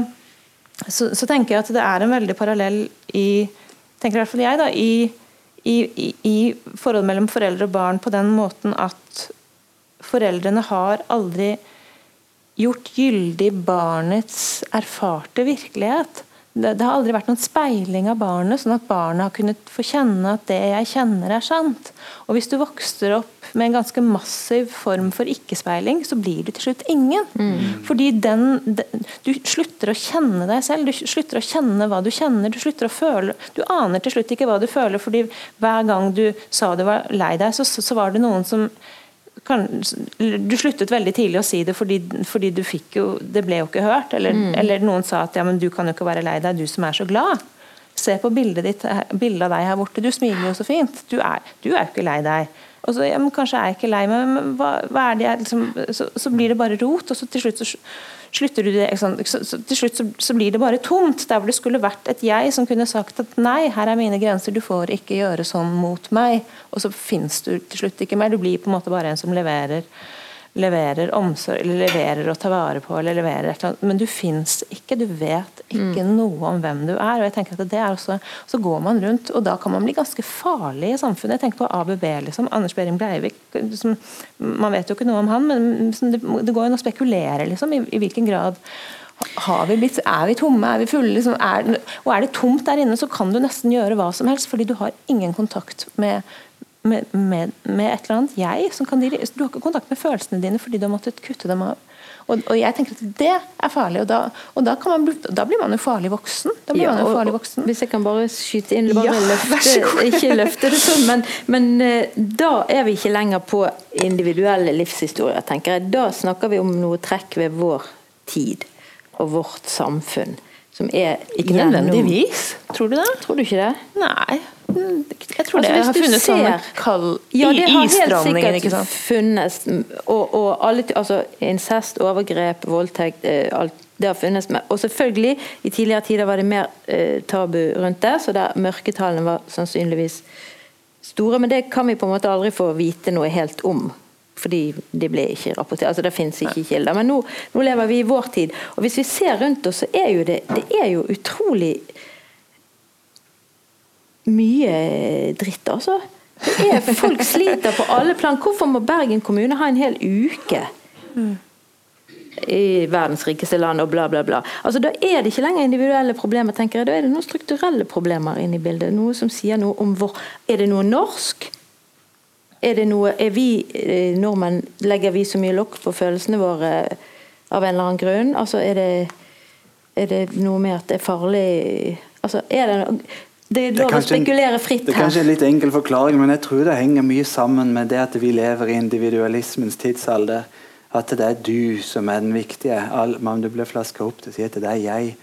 [0.83, 2.83] så, så, tenker jeg at det er en veldig parallell
[3.15, 3.47] i
[4.01, 4.93] tenker i hvert fall jeg da, i,
[5.63, 6.37] i, i, i
[6.75, 9.27] forholdet mellom foreldre og barn på den måten at
[10.11, 11.53] foreldrene har aldri
[12.61, 14.41] gjort gyldig barnets
[14.77, 19.35] erfarte virkelighet det, det, har aldri vært noen speiling av barnet, sånn at barnet har
[19.37, 21.93] kunnet få kjenne at det jeg kjenner, er sant.
[22.27, 26.51] Og Hvis du vokser opp med en ganske massiv form for ikke-speiling, så blir du
[26.51, 27.29] til slutt ingen.
[27.39, 27.85] Mm.
[27.87, 32.11] Fordi den, den, Du slutter å kjenne deg selv, du slutter å kjenne hva du
[32.11, 32.51] kjenner.
[32.51, 35.29] Du slutter å føle Du aner til slutt ikke hva du føler, fordi
[35.63, 38.67] hver gang du sa du var lei deg, så, så, var det noen som
[39.47, 39.67] kan,
[40.19, 43.69] du sluttet veldig tidlig å si det fordi, fordi du fikk jo Det ble jo
[43.71, 44.15] ikke hørt.
[44.17, 44.53] Eller, mm.
[44.61, 46.87] eller, noen sa at ja, men du kan jo ikke være lei deg, du som
[46.87, 47.43] er så glad.
[47.99, 51.03] Se på bildet, ditt, bildet av deg her borte, du smiler jo så fint.
[51.11, 52.61] Du er, du er jo ikke lei deg.
[52.89, 55.27] Og så, ja, men Kanskje er jeg ikke lei meg, men hva, hva er det
[55.27, 55.67] jeg liksom,
[55.97, 57.13] så, så, blir det bare rot.
[57.13, 57.69] og så til slutt så
[58.33, 61.27] slutter du det, til slutt så, så, blir det bare tomt.
[61.29, 64.21] Der hvor det skulle vært et jeg som kunne sagt at nei, her er mine
[64.23, 66.47] grenser, du får ikke gjøre sånn mot meg.
[66.71, 68.33] Og så fins du til slutt ikke mer.
[68.33, 69.87] Du blir på en måte bare en som leverer
[70.59, 73.85] leverer omsorg, eller leverer å ta vare på, eller leverer et eller annet.
[73.87, 76.13] Men du fins ikke, du vet ikke mm.
[76.17, 77.21] noe om hvem du er.
[77.21, 78.19] og jeg tenker at det er også,
[78.51, 81.39] Så går man rundt, og da kan man bli ganske farlig i samfunnet.
[81.39, 82.51] Jeg tenker på ABB, liksom.
[82.51, 83.39] Anders Behring Breivik.
[83.55, 83.95] Liksom,
[84.39, 87.47] man vet jo ikke noe om han, men det, det går jo an å spekulere
[87.47, 88.59] liksom, i, i hvilken grad
[89.45, 90.67] har vi blitt, Er vi tomme?
[90.67, 91.13] Er vi fulle?
[91.13, 91.75] Liksom, er,
[92.07, 94.67] og er det tomt der inne, så kan du nesten gjøre hva som helst, fordi
[94.71, 96.25] du har ingen kontakt med
[96.83, 98.73] med, med, med, et eller annet jeg.
[98.77, 101.65] Som kan, du har ikke kontakt med følelsene dine fordi du har måttet kutte dem
[101.67, 101.79] av.
[102.31, 104.19] Og, og jeg tenker at Det er farlig, og, da,
[104.55, 106.55] og da, man, da, blir man jo farlig voksen.
[106.67, 107.65] Da blir ja, man jo farlig voksen.
[107.67, 111.71] Hvis jeg kan bare skyte inn, bare ja, løfte, ikke løfte det sånn, men, men,
[111.85, 113.65] eh, da er vi ikke lenger på
[114.05, 115.89] individuelle livshistorier, tenker jeg.
[115.97, 117.91] Da snakker vi om noe trekk ved vår
[118.31, 118.69] tid
[119.19, 120.39] og vårt samfunn.
[120.71, 122.55] Som er Ikke nødvendigvis.
[122.73, 123.11] Tror du det?
[123.25, 123.73] Tror du ikke det?
[124.01, 124.39] Nei.
[124.71, 129.61] Jeg tror altså, det har funnet ser, sånne kall ja, det har helt sikkert funnes.
[130.07, 134.49] Og, og alle, altså, incest, overgrep, voldtekt eh, alt, det har funnes.
[134.69, 139.25] Og selvfølgelig, i tidligere tider var det mer eh, tabu rundt det, så der mørketallene
[139.27, 140.23] var sannsynligvis
[141.03, 141.39] store.
[141.39, 143.91] Men det kan vi på en måte aldri få vite noe helt om.
[144.41, 145.91] Fordi det ble ikke rapportert.
[145.91, 146.97] altså Det fins ikke kilder.
[146.97, 147.19] Men nå,
[147.55, 148.55] nå, lever vi i vår tid.
[148.77, 151.75] Og hvis vi ser rundt oss, så er jo det, det er jo utrolig
[154.31, 155.99] mye dritt, altså.
[156.97, 158.39] Folk sliter på alle plan.
[158.41, 160.65] Hvorfor må Bergen kommune ha en hel uke?
[162.47, 164.43] i verdens rikeste land og bla, bla, bla.
[164.63, 166.87] Altså, Da er det ikke lenger individuelle problemer, tenker jeg.
[166.87, 168.93] Da er det noen strukturelle problemer inne i bildet.
[168.95, 170.17] Noe som sier noe om hvor
[170.49, 171.51] Er det noe norsk?
[172.63, 176.73] Er det noe Er vi eh, nordmenn Legger vi så mye lokk på følelsene våre
[177.51, 178.37] av en eller annen grunn?
[178.37, 179.09] Altså, er det,
[179.97, 183.01] er det noe med at det er farlig Altså, er det
[183.51, 184.93] det er lov å spekulere fritt her.
[184.93, 187.91] Det er kanskje en litt enkel forklaring, men jeg tror det henger mye sammen med
[187.91, 190.47] det at vi lever i individualismens tidsalder.
[190.95, 192.79] At det er du som er den viktige.
[192.95, 195.15] Om du blir flaska opp til å si at det er jeg.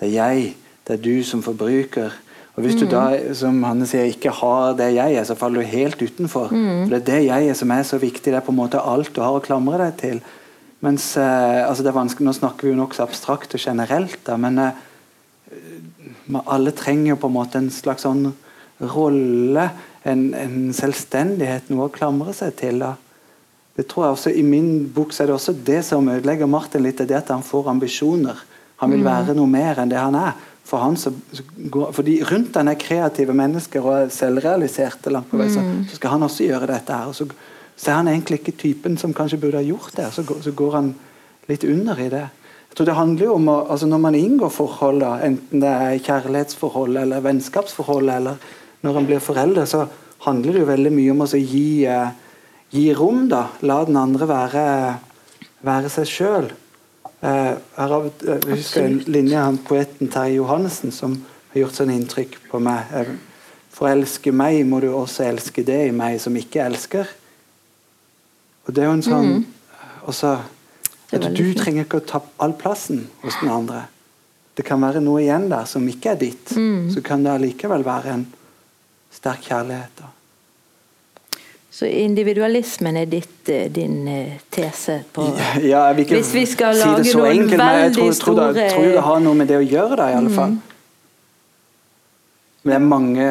[0.00, 0.54] Det er jeg.
[0.84, 2.16] Det er du som forbruker.
[2.54, 2.90] Og Hvis du mm.
[2.92, 6.52] da som Hanne sier, ikke har det jeg er, så faller du helt utenfor.
[6.54, 6.86] Mm.
[6.86, 8.30] For Det er det jeg er som er så viktig.
[8.30, 10.24] Det er på en måte alt du har å klamre deg til.
[10.84, 14.36] Mens, eh, altså det er vanskelig, Nå snakker vi jo nokså abstrakt og generelt, da,
[14.36, 14.82] men eh,
[16.44, 18.28] alle trenger på en måte en slags sånn
[18.80, 19.68] rolle,
[20.04, 22.82] en, en selvstendighet, noe å klamre seg til.
[22.82, 22.94] da.
[23.76, 26.84] det tror jeg også I min bok så er det også det som ødelegger Martin
[26.84, 28.42] litt, det at han får ambisjoner.
[28.82, 30.34] Han vil være noe mer enn det han er.
[30.64, 31.12] For han så,
[31.92, 35.60] fordi Rundt han er kreative mennesker og er selvrealiserte, langt på vei, så,
[35.90, 36.92] så skal han også gjøre dette.
[36.92, 37.28] her, og så,
[37.76, 40.08] så er han egentlig ikke typen som kanskje burde ha gjort det.
[40.16, 40.94] Så går, så går han
[41.50, 42.24] litt under i det.
[42.74, 45.68] Jeg tror det handler jo om å, altså Når man inngår forhold, da, enten det
[45.70, 48.40] er kjærlighetsforhold eller vennskapsforhold, eller
[48.82, 49.84] når man blir foreldre, så
[50.24, 52.08] handler det jo veldig mye om å gi, eh,
[52.74, 53.28] gi rom.
[53.28, 54.64] da, La den andre være,
[55.62, 56.50] være seg sjøl.
[57.22, 61.14] Eh, jeg husker en linje av poeten Terje Johannessen som
[61.52, 62.90] har gjort sånn inntrykk på meg.
[62.92, 63.14] Eh,
[63.70, 67.06] For å elske meg må du også elske det i meg som ikke elsker.
[68.66, 69.44] Og det er jo en sånn Mm.
[70.08, 70.38] også,
[71.12, 73.84] at Du trenger ikke å ta all plassen hos den andre.
[74.54, 76.50] Det kan være noe igjen der som ikke er ditt.
[76.56, 76.90] Mm.
[76.94, 78.26] Så kan det allikevel være en
[79.14, 79.90] sterk kjærlighet.
[80.00, 80.10] da.
[81.74, 85.24] Så individualismen er ditt, eh, din eh, tese på
[85.62, 88.20] Ja, jeg vil ikke Hvis vi skal si lage noen enkelt, men jeg tror, veldig
[88.20, 90.54] tror, store- Jeg tror det har noe med det å gjøre, da, i alle fall.
[92.62, 93.26] Men det er mange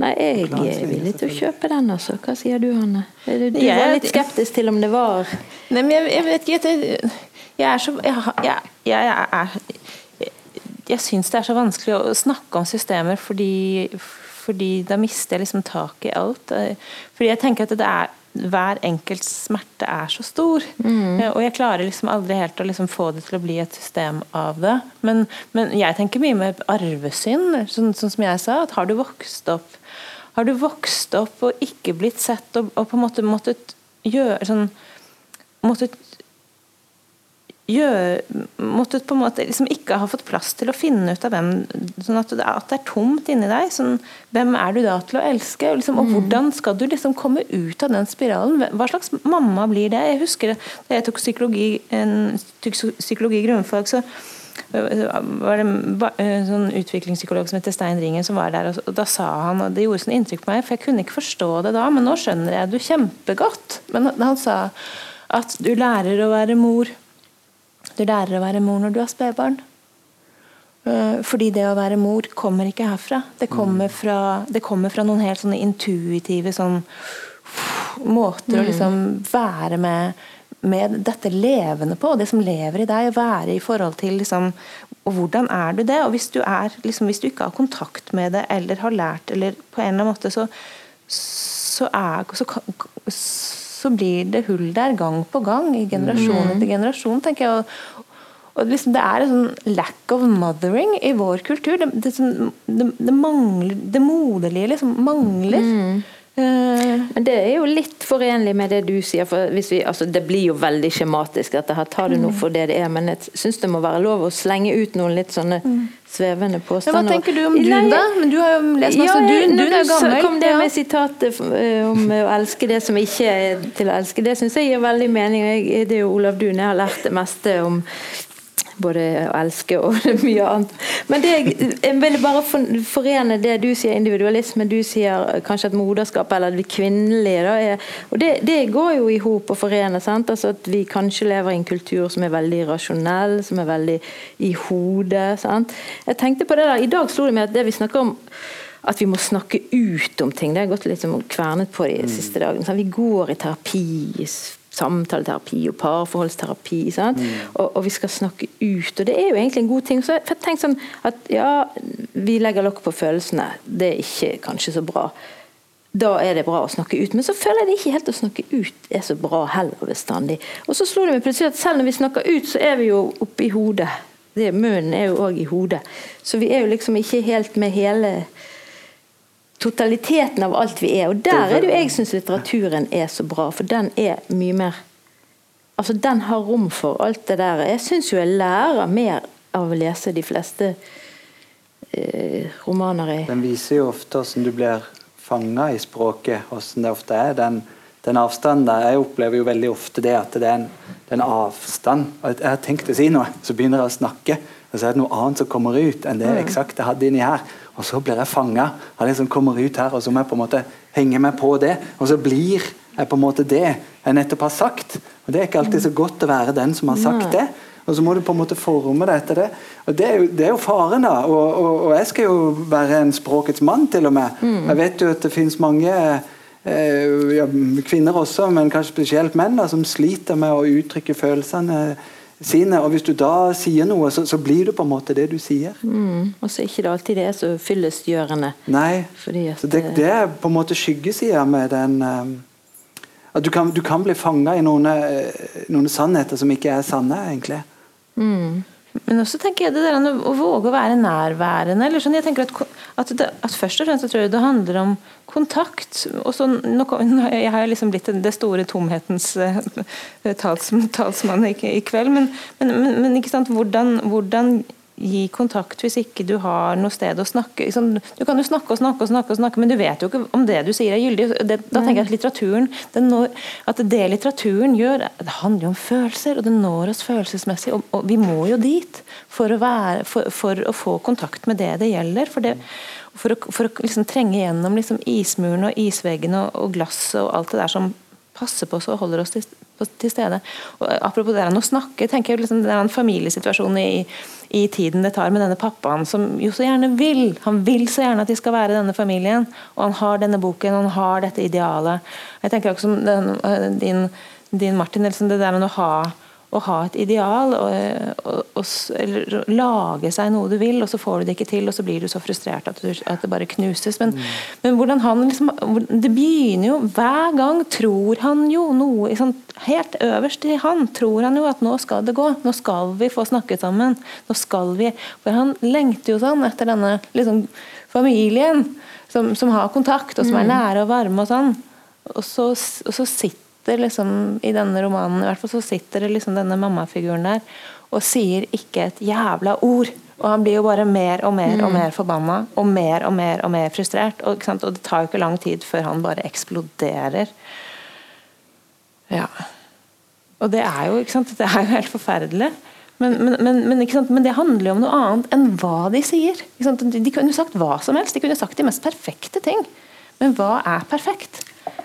[0.00, 2.16] Nei, jeg er villig til å kjøpe den, altså.
[2.24, 3.04] Hva sier du, Hanne?
[3.26, 5.28] Du, du var litt skeptisk til om det var
[5.70, 7.10] Nei, men jeg, jeg vet ikke jeg,
[7.60, 8.14] jeg er så Jeg,
[8.46, 9.58] jeg, jeg, jeg er
[10.24, 10.32] Jeg,
[10.94, 13.90] jeg syns det er så vanskelig å snakke om systemer fordi,
[14.40, 16.50] fordi da mister jeg liksom tak i alt.
[17.14, 20.64] Fordi jeg tenker at det er hver enkelt smerte er så stor.
[20.78, 21.32] Mm.
[21.32, 24.20] Og jeg klarer liksom aldri helt å liksom få det til å bli et system
[24.36, 24.76] av det.
[25.06, 25.24] Men,
[25.56, 28.60] men jeg tenker mye med arvesynd, sånn, sånn som jeg sa.
[28.64, 29.79] at Har du vokst opp
[30.36, 33.76] har du vokst opp og ikke blitt sett og, og på en måte måttet
[34.06, 34.70] gjøre sånn
[35.60, 35.92] Måttet
[37.70, 41.34] gjøre Måttet på en måte liksom ikke ha fått plass til å finne ut av
[41.34, 41.50] hvem
[42.00, 43.68] Sånn at det, at det er tomt inni deg.
[43.74, 43.98] Sånn,
[44.34, 45.68] hvem er du da til å elske?
[45.68, 48.64] Og, liksom, og hvordan skal du liksom komme ut av den spiralen?
[48.72, 50.00] Hva slags mamma blir det?
[50.14, 54.02] Jeg husker da jeg tok psykologi, en, psykologi grunnfag, så
[54.72, 55.64] var det
[56.24, 59.74] en sånn utviklingspsykolog som heter Stein Ringen som var der, og da sa han, og
[59.76, 62.16] det gjorde sånn inntrykk på meg, for jeg kunne ikke forstå det da, men nå
[62.20, 63.80] skjønner jeg det kjempegodt.
[63.94, 64.70] Men han- sa
[65.30, 66.86] at du lærer å være mor.
[67.96, 69.58] Du lærer å være mor når du har spedbarn.
[70.86, 73.22] Eh, Fordi det å være mor kommer ikke herfra.
[73.38, 76.82] Det kommer fra, det kommer fra noen helt sånne intuitive sånn
[78.06, 80.14] måter å liksom være med,
[80.60, 84.50] med dette levende på, det som lever i deg, være i forhold til liksom
[85.08, 85.98] og hvordan er du det?
[86.04, 89.32] Og hvis du, er, liksom, hvis du ikke har kontakt med det, eller har lært,
[89.32, 90.46] eller på en eller annen måte, så,
[91.08, 92.44] så, er, så,
[93.08, 97.64] så blir det hull der gang på gang, i generasjon etter generasjon, tenker jeg.
[97.64, 98.06] Og,
[98.60, 101.80] og liksom, det er en sånn lack of mothering i vår kultur.
[101.80, 102.12] Det, det,
[102.68, 105.60] det, det mangler Det moderlige liksom mangler.
[105.64, 109.26] Eh, Men det er jo litt forenlig med det du sier.
[109.28, 111.88] for vi, altså Det blir jo veldig skjematisk, dette her.
[111.90, 112.88] Ta det nå for det det er.
[112.88, 115.60] Men jeg syns det må være lov å slenge ut noen litt sånne
[116.10, 118.00] svevende ja, hva tenker du om Dun, da?
[118.18, 119.18] Men du har jo lest masse.
[119.20, 120.16] Ja, Dun, Dun er jo gammel.
[120.24, 124.24] kom det med sitatet eh, om å elske det som ikke er til å elske,
[124.26, 125.44] det syns jeg gir veldig mening.
[125.46, 127.78] Jeg, det er jo Olav Dun jeg har lært det meste om
[128.82, 130.74] både å elske og mye annet.
[131.10, 131.32] Men det,
[131.84, 136.54] jeg vil bare for- forene det du sier individualisme, du sier kanskje at moderskap eller
[136.56, 137.42] det kvinnelige.
[137.46, 140.02] Da, er, og det, det går jo i hop og forener.
[140.04, 140.30] Sant?
[140.32, 143.98] Altså at vi kanskje lever i en kultur som er veldig rasjonell, som er veldig
[144.48, 145.28] i hodet.
[145.42, 145.76] Sant?
[146.06, 148.16] Jeg tenkte på det der, I dag slo det meg at det vi snakker om
[148.90, 150.54] at vi må snakke ut om ting.
[150.56, 152.76] Det har gått litt som kvernet på de siste dagene.
[152.80, 153.84] Vi går i terapi,
[154.70, 156.80] samtaleterapi og parforholdsterapi.
[156.94, 157.18] sant?
[157.54, 159.00] Og, og vi skal snakke ut.
[159.00, 160.04] Og det er jo egentlig en god ting.
[160.04, 161.50] Så jeg for sånn at ja,
[162.14, 163.50] vi legger lokk på følelsene.
[163.64, 165.08] Det er ikke kanskje så bra.
[165.90, 167.16] Da er det bra å snakke ut.
[167.18, 170.38] Men så føler jeg det ikke helt å snakke ut er så bra heller bestandig.
[170.68, 172.92] Og så slo det meg plutselig at selv når vi snakker ut, så er vi
[172.92, 173.90] jo oppi hodet.
[174.38, 175.80] Det, munnen er jo òg i hodet.
[176.22, 178.12] Så vi er jo liksom ikke helt med hele
[179.60, 181.10] totaliteten av alt vi er.
[181.12, 184.56] Og der er det jo jeg syns litteraturen er så bra, for den er mye
[184.64, 184.86] mer
[185.80, 187.62] Altså, den har rom for alt det der.
[187.64, 189.22] Jeg syns jo jeg lærer mer
[189.56, 190.74] av å lese de fleste
[191.96, 194.84] eh, romaner i Den viser jo ofte hvordan du blir
[195.16, 197.32] fanga i språket, hvordan det ofte er.
[197.38, 197.62] Den,
[198.04, 201.22] den avstanden der, Jeg opplever jo veldig ofte det at det er en, det er
[201.22, 202.12] en avstand.
[202.28, 204.38] Jeg har tenkt å si noe, så begynner jeg å snakke,
[204.70, 207.22] og så er det noe annet som kommer ut enn det eksakt jeg hadde inni
[207.24, 207.42] her.
[207.74, 210.30] Og så blir jeg fanga av det som kommer ut her, og så må jeg
[210.30, 210.60] på en måte
[210.94, 211.74] henge meg på det.
[211.98, 215.00] Og så blir jeg på en måte det jeg nettopp har sagt.
[215.26, 217.32] Og Det er ikke alltid så godt å være den som har sagt Nei.
[217.34, 217.48] det.
[217.88, 219.48] Og så må du på en måte forme deg etter det.
[219.88, 221.16] Og Det er jo, det er jo faren, da.
[221.26, 224.38] Og, og, og jeg skal jo være en språkets mann, til og med.
[224.70, 227.48] Jeg vet jo at det finnes mange eh, ja,
[227.86, 231.96] kvinner også, men kanskje spesielt menn, da, som sliter med å uttrykke følelsene
[232.40, 232.80] sine.
[232.80, 235.38] Og hvis du da sier noe, så, så blir du på en måte det du
[235.38, 235.76] sier.
[235.82, 236.34] Mm.
[236.40, 238.52] Og så er ikke det alltid det er så fyllestgjørende.
[238.72, 242.38] Nei, at, så det, det er på en måte skyggesida med den um,
[243.32, 246.86] at du kan, du kan bli fanga i noen, eh, noen sannheter som ikke er
[246.86, 247.60] sanne, egentlig.
[248.16, 248.62] mm.
[249.06, 251.86] Men også tenker jeg det der å våge å være nærværende.
[251.86, 254.42] eller sånn, jeg tenker at, at, det, at Først og fremst så tror jeg det
[254.42, 254.96] handler om
[255.30, 256.06] kontakt.
[256.24, 256.86] og så, nå,
[257.30, 262.12] Jeg har liksom blitt det store tomhetens uh, tals, talsmann i, i, kveld.
[262.16, 264.52] Men, men, men, men hvordan, hvordan
[265.00, 267.66] gi kontakt hvis ikke du har noe sted å snakke.
[267.72, 270.22] Du kan jo snakke og snakke, og snakke, og snakke, men du vet jo ikke
[270.36, 271.28] om det du sier er gyldig.
[271.40, 272.68] Da tenker jeg at litteraturen
[273.00, 273.32] når,
[273.70, 277.72] at det litteraturen gjør, det handler jo om følelser, og det når oss følelsesmessig.
[277.76, 279.00] Og, og vi må jo dit
[279.32, 282.30] for å, være, for, for å, få kontakt med det det gjelder.
[282.30, 282.56] For, det,
[283.16, 287.54] for å, å liksom trenge gjennom liksom ismuren og isveggene og, og glasset og alt
[287.54, 287.92] det der som
[288.36, 289.44] passer på oss og holder oss til,
[290.00, 290.40] til stede.
[290.80, 293.90] Og apropos det han å snakke, tenker jeg liksom, det er en familiesituasjon i
[294.50, 297.36] i tiden det tar med denne pappaen, som jo så gjerne vil.
[297.44, 299.46] Han vil så gjerne at de skal være denne familien.
[299.76, 302.08] Og han har denne boken, og han har dette idealet.
[302.42, 302.96] Jeg tenker også som
[303.46, 304.08] eh, din,
[304.50, 305.92] din Martin, liksom det der med å ha
[306.50, 310.98] å ha et ideal, og, og, og, eller lage seg noe du vil, og så
[310.98, 313.30] får du det ikke til, og så blir du så frustrert at, du, at det
[313.30, 314.00] bare knuses.
[314.02, 314.32] Men, mm.
[314.64, 315.52] men, hvordan han liksom
[315.90, 319.34] Det begynner jo Hver gang tror han jo noe sånn,
[319.66, 322.26] Helt øverst i han tror han jo at nå skal det gå.
[322.42, 323.98] Nå skal vi få snakket sammen.
[324.26, 324.88] Nå skal vi
[325.20, 327.44] For han lengter jo sånn etter denne liksom,
[327.92, 328.64] familien
[329.10, 330.50] som, som har kontakt, og som er mm.
[330.54, 331.54] nære og varme og sånn.
[332.14, 336.00] Og så, og så sitter sitter liksom, i denne romanen i hvert fall, så sitter
[336.00, 337.40] det liksom denne mammafiguren der
[337.90, 339.90] og sier ikke et jævla ord.
[340.20, 341.76] Og han blir jo bare mer og mer og mm.
[341.76, 344.22] mer forbanna og mer og mer og mer frustrert.
[344.22, 347.32] Og, og det tar jo ikke lang tid før han bare eksploderer.
[349.10, 349.26] Ja.
[350.38, 351.02] Og det er jo?
[351.02, 352.52] Det er jo helt forferdelig.
[353.00, 356.38] Men, men, men, men, det handler jo om noe annet enn hva de sier.
[356.60, 358.14] De kunne sagt hva som helst.
[358.14, 359.64] De kunne sagt de mest perfekte ting.
[360.20, 361.42] Men hva er perfekt?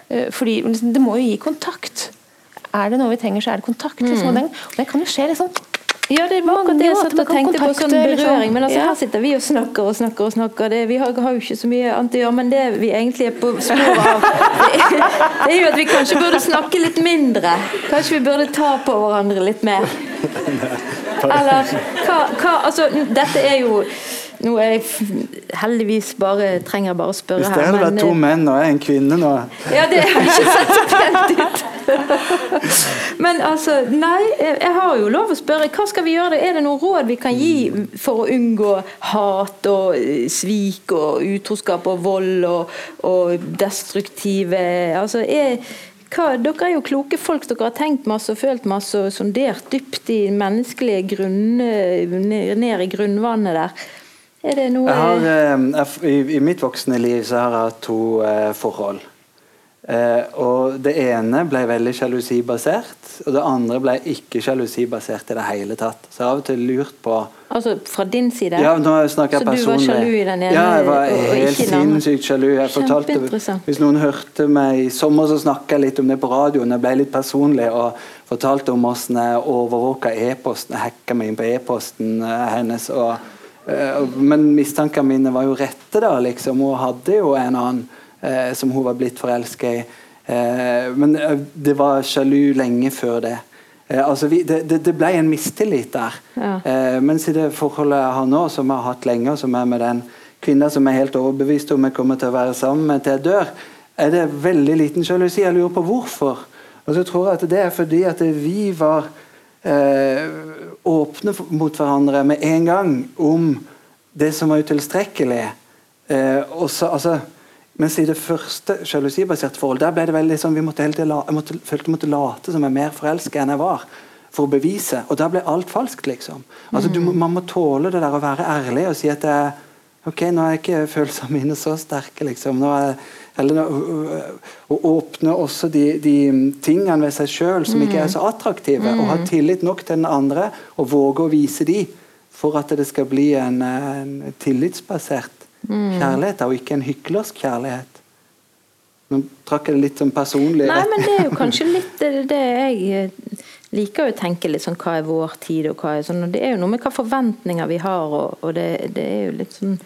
[0.09, 2.09] Eh, fordi liksom, Det må jo gi kontakt.
[2.75, 4.01] Er det noe vi trenger, så er det kontakt.
[4.01, 5.53] Liksom, og, den, og den kan jo skje liksom
[6.09, 8.19] ja, det var akkurat det jeg satt og tenkte på, sånn liksom.
[8.19, 8.51] berøring.
[8.53, 8.89] Men altså, ja.
[8.91, 10.69] her sitter vi og snakker og snakker og snakker.
[10.69, 12.35] Det, vi har, har, jo ikke så mye annet å gjøre.
[12.37, 14.27] Men det vi egentlig er på sporet av,
[14.75, 17.55] det, det er jo at vi kanskje burde snakke litt mindre.
[17.89, 19.89] Kanskje vi burde ta på hverandre litt mer.
[21.25, 21.73] Eller
[22.05, 23.81] hva, hva Altså, dette er jo
[24.45, 27.49] nå er jeg heldigvis bare trenger bare å spørre her.
[27.49, 29.31] Hvis det hadde vært to eh, menn og en kvinne nå
[29.73, 31.63] Ja, det har ikke sett så pent ut.
[33.25, 35.69] Men altså, nei, jeg har jo lov å spørre.
[35.73, 36.37] Hva skal vi gjøre?
[36.37, 38.75] Er det noen råd vi kan gi for å unngå
[39.11, 42.79] hat og eh, svik og utroskap og vold og,
[43.09, 44.63] og destruktive
[44.95, 45.57] Altså, er
[46.15, 49.67] hva, dere er jo kloke folk, dere har tenkt masse og følt masse og sondert
[49.73, 53.87] dypt i menneskelige grunner, ned i grunnvannet der.
[54.45, 57.99] Er det noe har, jeg, i, i, mitt voksne liv så har jeg hatt to
[58.25, 59.01] eh, forhold.
[59.85, 65.45] Eh, og Det ene ble veldig sjalusibasert, og det andre ble ikke sjalusibasert i det
[65.49, 66.07] hele tatt.
[66.09, 67.23] Så jeg har av og til lurt på
[67.55, 68.57] Altså fra din side?
[68.59, 69.85] Ja, nå snakker jeg personlig.
[69.85, 70.53] Så du var sjalu i den ene?
[70.53, 72.47] Ja, jeg var helt sinnssykt sjalu.
[72.55, 73.19] Jeg fortalte,
[73.67, 76.73] hvis noen hørte meg i sommer, så snakka jeg litt om det på radioen.
[76.73, 80.75] Jeg ble litt personlig og fortalte om hvordan jeg overvåka e-posten.
[80.75, 82.89] Jeg hacka meg inn på e-posten eh, hennes.
[82.89, 83.34] og Eh,
[83.65, 86.13] men mistankene mine var jo rette, da.
[86.21, 86.59] liksom.
[86.61, 87.85] Hun hadde jo en annen
[88.21, 89.83] eh, som hun var blitt forelska i.
[90.25, 93.37] Eh, men eh, det var sjalu lenge før det.
[93.87, 96.17] Eh, altså vi, det, det, ble en mistillit der.
[96.33, 96.53] Ja.
[96.65, 99.57] Eh, mens i det forholdet jeg har nå, som jeg har hatt lenge, og som
[99.57, 100.03] er med den
[100.45, 103.25] kvinna som er helt overbevist om jeg kommer til å være sammen med til jeg
[103.25, 103.53] dør,
[103.95, 105.43] er det veldig liten sjalusi.
[105.45, 106.45] Jeg lurer på hvorfor.
[106.85, 109.07] Og så tror jeg at det er fordi at vi var
[109.65, 110.25] eh,
[110.85, 113.47] åpne mot hverandre med en gang om
[114.13, 115.45] det som var utilstrekkelig.
[116.07, 117.17] Eh, også, altså,
[117.81, 121.11] mens i det første sjalusibaserte forhold der ble det veldig sånn, vi måtte hele tiden
[121.15, 123.87] jeg måtte, følte jeg måtte late som jeg mer forelska enn jeg var.
[124.35, 125.01] For å bevise.
[125.09, 126.43] Og da ble alt falskt, liksom.
[126.71, 129.53] Altså, du, man må tåle det der å være ærlig og si at jeg,
[130.05, 132.27] ok, nå er ikke følelsene mine så sterke.
[132.27, 132.97] liksom, er
[133.35, 136.17] eller å åpne også de, de
[136.63, 138.87] tingene ved seg sjøl som ikke er så attraktive.
[138.87, 139.01] Mm.
[139.01, 141.81] Og ha tillit nok til den andre og våge å vise de
[142.35, 145.99] for at det skal bli en, en tillitsbasert mm.
[145.99, 148.01] kjærlighet, og ikke en hyklersk kjærlighet.
[149.11, 150.65] Nå trakk jeg det litt sånn personlig.
[150.71, 153.11] Nei, men det er jo kanskje litt det, det jeg
[153.75, 156.23] liker å tenke litt sånn hva er vår tid, og hva er sånn.
[156.25, 159.23] og Det er jo noe med hva forventninger vi har, og, og det, det, er
[159.27, 159.77] jo litt sånn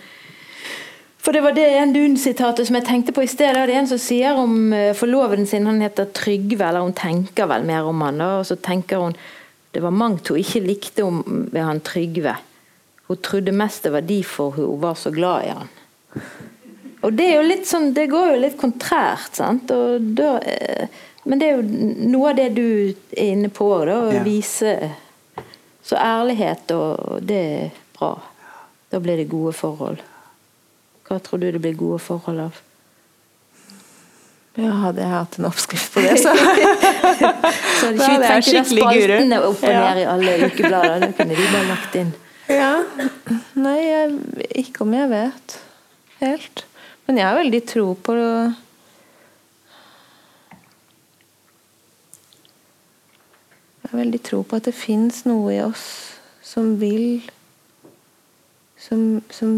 [1.19, 3.55] For det var det en Dun-sitatet som jeg tenkte på i sted.
[3.55, 7.49] Det er en som sier om uh, forloveden sin, han heter Trygve, eller hun tenker
[7.49, 9.17] vel mer om han, da, og så tenker hun
[9.69, 11.19] det var mangt hun ikke likte om,
[11.51, 12.33] ved han Trygve.
[13.09, 15.69] Hun trodde mest det var de for hun var så glad i han.
[17.05, 19.69] Og det er jo litt sånn, det går jo litt kontrært, sant.
[19.71, 22.65] Og Da, uh, men det er jo noe av det du
[23.11, 24.23] er inne på, da, å ja.
[24.23, 24.75] vise
[25.83, 28.13] Så ærlighet, og det er bra.
[28.93, 30.03] Da blir det gode forhold.
[31.09, 32.59] Hva tror du det blir gode forhold av?
[34.59, 36.33] Ja, hadde jeg hatt en oppskrift på det, så
[37.79, 41.05] Så hadde ikke vi trengt de spaltene opp og ned i alle ukeblader.
[41.05, 42.11] Det kunne de bare lagt inn.
[42.49, 42.71] Ja.
[43.57, 44.15] Nei, jeg,
[44.65, 45.59] ikke om jeg vet
[46.23, 46.65] helt.
[47.07, 48.15] Men jeg har veldig tro på
[53.89, 55.85] Jeg har veldig tro på at det fins noe i oss
[56.45, 57.25] som vil
[58.79, 59.51] Som, som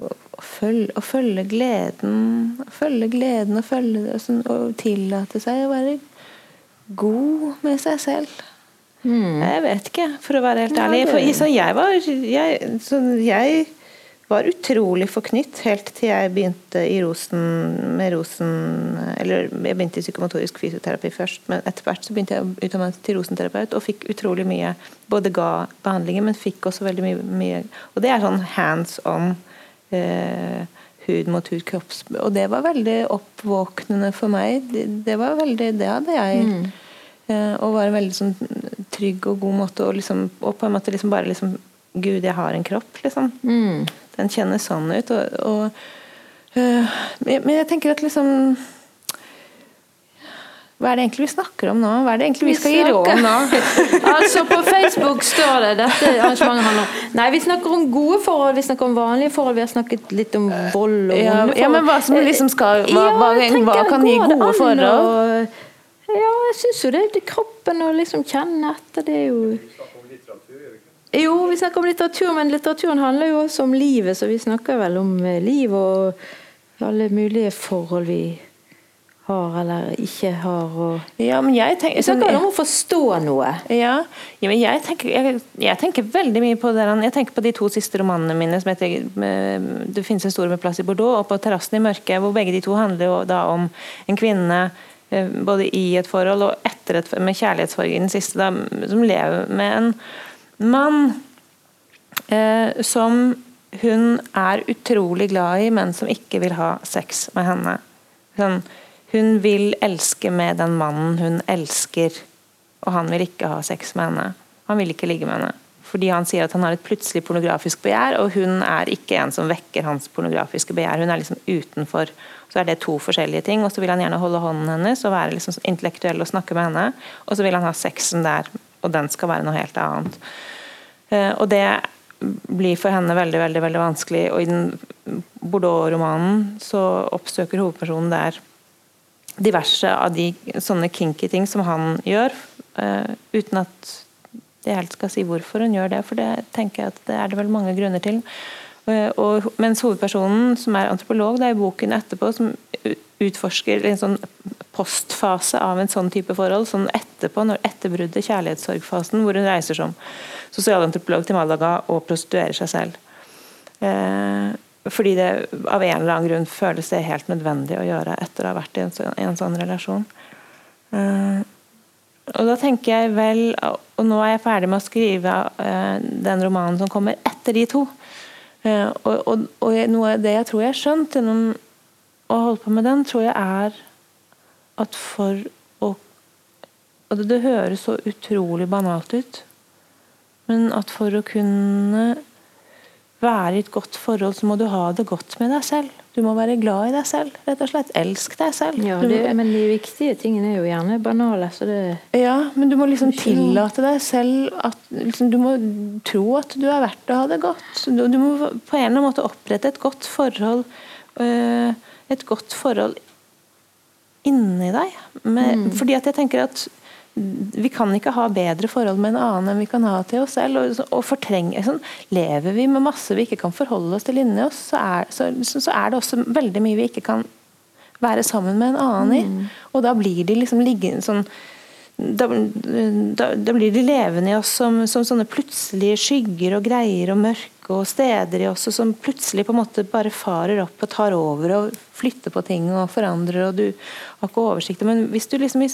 [0.00, 5.66] å følge, å følge gleden følge gleden og følge det, og, sånn, og tillate seg
[5.66, 5.98] å være
[6.96, 8.32] god med seg selv.
[9.02, 9.42] Mm.
[9.42, 11.04] Jeg vet ikke, for å være helt ærlig.
[11.10, 13.66] For, så jeg, var, jeg, så jeg
[14.30, 17.42] var utrolig forknytt helt til jeg begynte i Rosen
[17.98, 18.52] med Rosen
[19.20, 22.88] Eller jeg begynte i psykomotorisk fysioterapi først, men etter hvert så begynte jeg å utdanne
[22.88, 24.74] meg til rosenterapeut og fikk utrolig mye
[25.12, 29.34] Både ga behandlinger, men fikk også veldig mye, mye Og det er sånn hands on
[29.92, 30.64] eh,
[31.06, 32.04] hud mot hud kropps...
[32.14, 34.68] Og det var veldig oppvåknende for meg.
[34.70, 36.46] Det, det var veldig Det hadde jeg.
[36.46, 36.62] Mm.
[37.32, 38.34] Eh, og var en veldig sånn
[38.94, 41.56] trygg og god måte å liksom Og på en måte liksom bare liksom
[41.92, 43.26] Gud, jeg har en kropp, liksom.
[43.44, 43.82] Mm.
[44.18, 45.10] Den kjennes sånn ut.
[45.10, 46.94] Og, og øh,
[47.24, 48.54] men jeg tenker at liksom
[50.82, 51.90] hva er det egentlig vi snakker om nå?
[52.02, 53.34] Hva er det egentlig vi skal gi råd om nå?
[54.16, 58.56] altså På Facebook står det dette arrangementet handler om Nei, vi snakker om gode forhold,
[58.56, 61.60] vi snakker om vanlige forhold, vi har snakket litt om vold og ja, vonde forhold.
[61.62, 64.88] Ja, men hva som liksom skal Hva, ja, hva, hva kan gi gode forhold?
[64.90, 65.62] Og,
[66.10, 69.06] ja, jeg syns jo det kroppen å liksom kjenne etter.
[69.06, 69.54] Det er jo
[71.12, 74.80] jo, vi snakker om litteratur, men litteraturen handler jo også om livet, så vi snakker
[74.80, 76.22] vel om eh, liv og
[76.82, 78.22] alle mulige forhold vi
[79.28, 80.72] har eller ikke har.
[80.72, 81.12] Og...
[81.20, 83.50] Ja, men jeg tenker, Vi snakker om å forstå noe.
[83.70, 83.98] Ja,
[84.42, 86.88] ja men jeg tenker, jeg, jeg tenker, veldig mye på det.
[87.06, 88.58] Jeg tenker på de to siste romanene mine.
[88.62, 89.06] som heter
[89.94, 92.56] Det finnes en stor med plass i Bordeaux og på 'Terrassen i mørket', hvor begge
[92.56, 93.70] de to handler jo da om
[94.08, 94.60] en kvinne
[95.10, 98.50] eh, både i et forhold og etter et, med kjærlighetssorg i den siste, da,
[98.88, 99.94] som lever med en
[100.68, 101.22] mann
[102.28, 103.34] eh, som
[103.82, 107.78] hun er utrolig glad i, men som ikke vil ha sex med henne.
[108.36, 108.60] Sånn,
[109.12, 112.14] hun vil elske med den mannen hun elsker,
[112.86, 114.28] og han vil ikke ha sex med henne.
[114.68, 115.52] Han vil ikke ligge med henne.
[115.92, 119.32] Fordi han sier at han har et plutselig pornografisk begjær, og hun er ikke en
[119.34, 121.02] som vekker hans pornografiske begjær.
[121.02, 122.12] Hun er liksom utenfor.
[122.52, 123.64] Så er det to forskjellige ting.
[123.64, 126.70] Og så vil han gjerne holde hånden hennes og være liksom intellektuell og snakke med
[126.70, 126.86] henne.
[127.26, 128.48] Og så vil han ha sexen der,
[128.82, 130.18] og den skal være noe helt annet.
[131.12, 131.66] Eh, og det
[132.22, 134.24] blir for henne veldig veldig, veldig vanskelig.
[134.34, 136.82] Og i den Bordeaux-romanen så
[137.14, 138.38] oppsøker hovedpersonen der
[139.42, 140.30] diverse av de
[140.60, 142.34] sånne kinky ting som han gjør,
[142.76, 143.92] uh, uten at
[144.62, 147.32] jeg helt skal si hvorfor hun gjør det, for det tenker jeg at det er
[147.32, 148.20] det vel mange grunner til.
[148.84, 152.52] Uh, og, mens hovedpersonen, som er antropolog, det er boken etterpå som
[153.22, 154.18] utforsker en sånn
[154.72, 159.94] postfase av en sånn type forhold, sånn etterpå, når etterbruddet, kjærlighetssorgfasen, hvor hun reiser som
[160.52, 162.98] sosialantropolog til Malaga og prostituerer seg selv.
[163.84, 164.52] Eh,
[164.90, 165.28] fordi det
[165.70, 168.78] av en eller annen grunn føles det helt nødvendig å gjøre etter å ha vært
[168.78, 170.06] i en, sånn, en sånn relasjon.
[170.92, 171.42] Eh,
[172.32, 173.40] og da tenker jeg vel
[173.98, 177.64] Og nå er jeg ferdig med å skrive eh, den romanen som kommer etter de
[177.70, 177.82] to.
[178.62, 181.40] Uh, og, og, og, noe av det jeg tror jeg har skjønt gjennom
[182.30, 183.80] å holde på med den, tror jeg er
[184.80, 185.42] at for
[185.82, 185.94] å
[187.12, 189.42] Og det, det høres så utrolig banalt ut,
[190.48, 192.14] men at for å kunne
[193.22, 195.98] være i et godt forhold, så må du ha det godt med deg selv.
[196.12, 197.36] Du må være glad i deg selv.
[197.46, 197.92] rett og slett.
[197.96, 198.80] Elsk deg selv.
[198.84, 201.48] Ja, det, Men de viktige tingene er jo gjerne banale.
[201.54, 201.78] Så det
[202.18, 205.54] ja, men du må liksom tillate deg selv at liksom, Du må
[206.04, 207.86] tro at du er verdt å ha det godt.
[207.86, 210.66] Du, du må på en eller annen måte opprette et godt forhold
[211.22, 211.72] øh,
[212.12, 212.98] Et godt forhold
[214.28, 214.94] inni deg.
[215.22, 215.66] Med, mm.
[215.78, 216.66] Fordi at jeg tenker at
[217.14, 220.38] vi kan ikke ha bedre forhold med en annen enn vi kan ha til oss
[220.38, 220.62] selv.
[220.62, 221.82] Og, og fortrenge, sånn,
[222.14, 225.28] lever vi med masse vi ikke kan forholde oss til inni oss, så er, så,
[225.44, 227.26] så er, det også veldig mye vi ikke kan
[228.02, 229.24] være sammen med en annen i.
[229.28, 229.50] Mm.
[229.76, 231.26] Og da blir de liksom liggende sånn
[232.02, 237.12] da, da, da, blir de levende i oss som, som, sånne plutselige skygger og greier
[237.12, 237.20] og
[237.62, 241.12] mørke og steder i oss som plutselig på en måte bare farer opp og tar
[241.14, 243.72] over og flytter på ting og forandrer, og du
[244.20, 244.82] har ikke oversikt.
[244.84, 245.68] Men hvis du liksom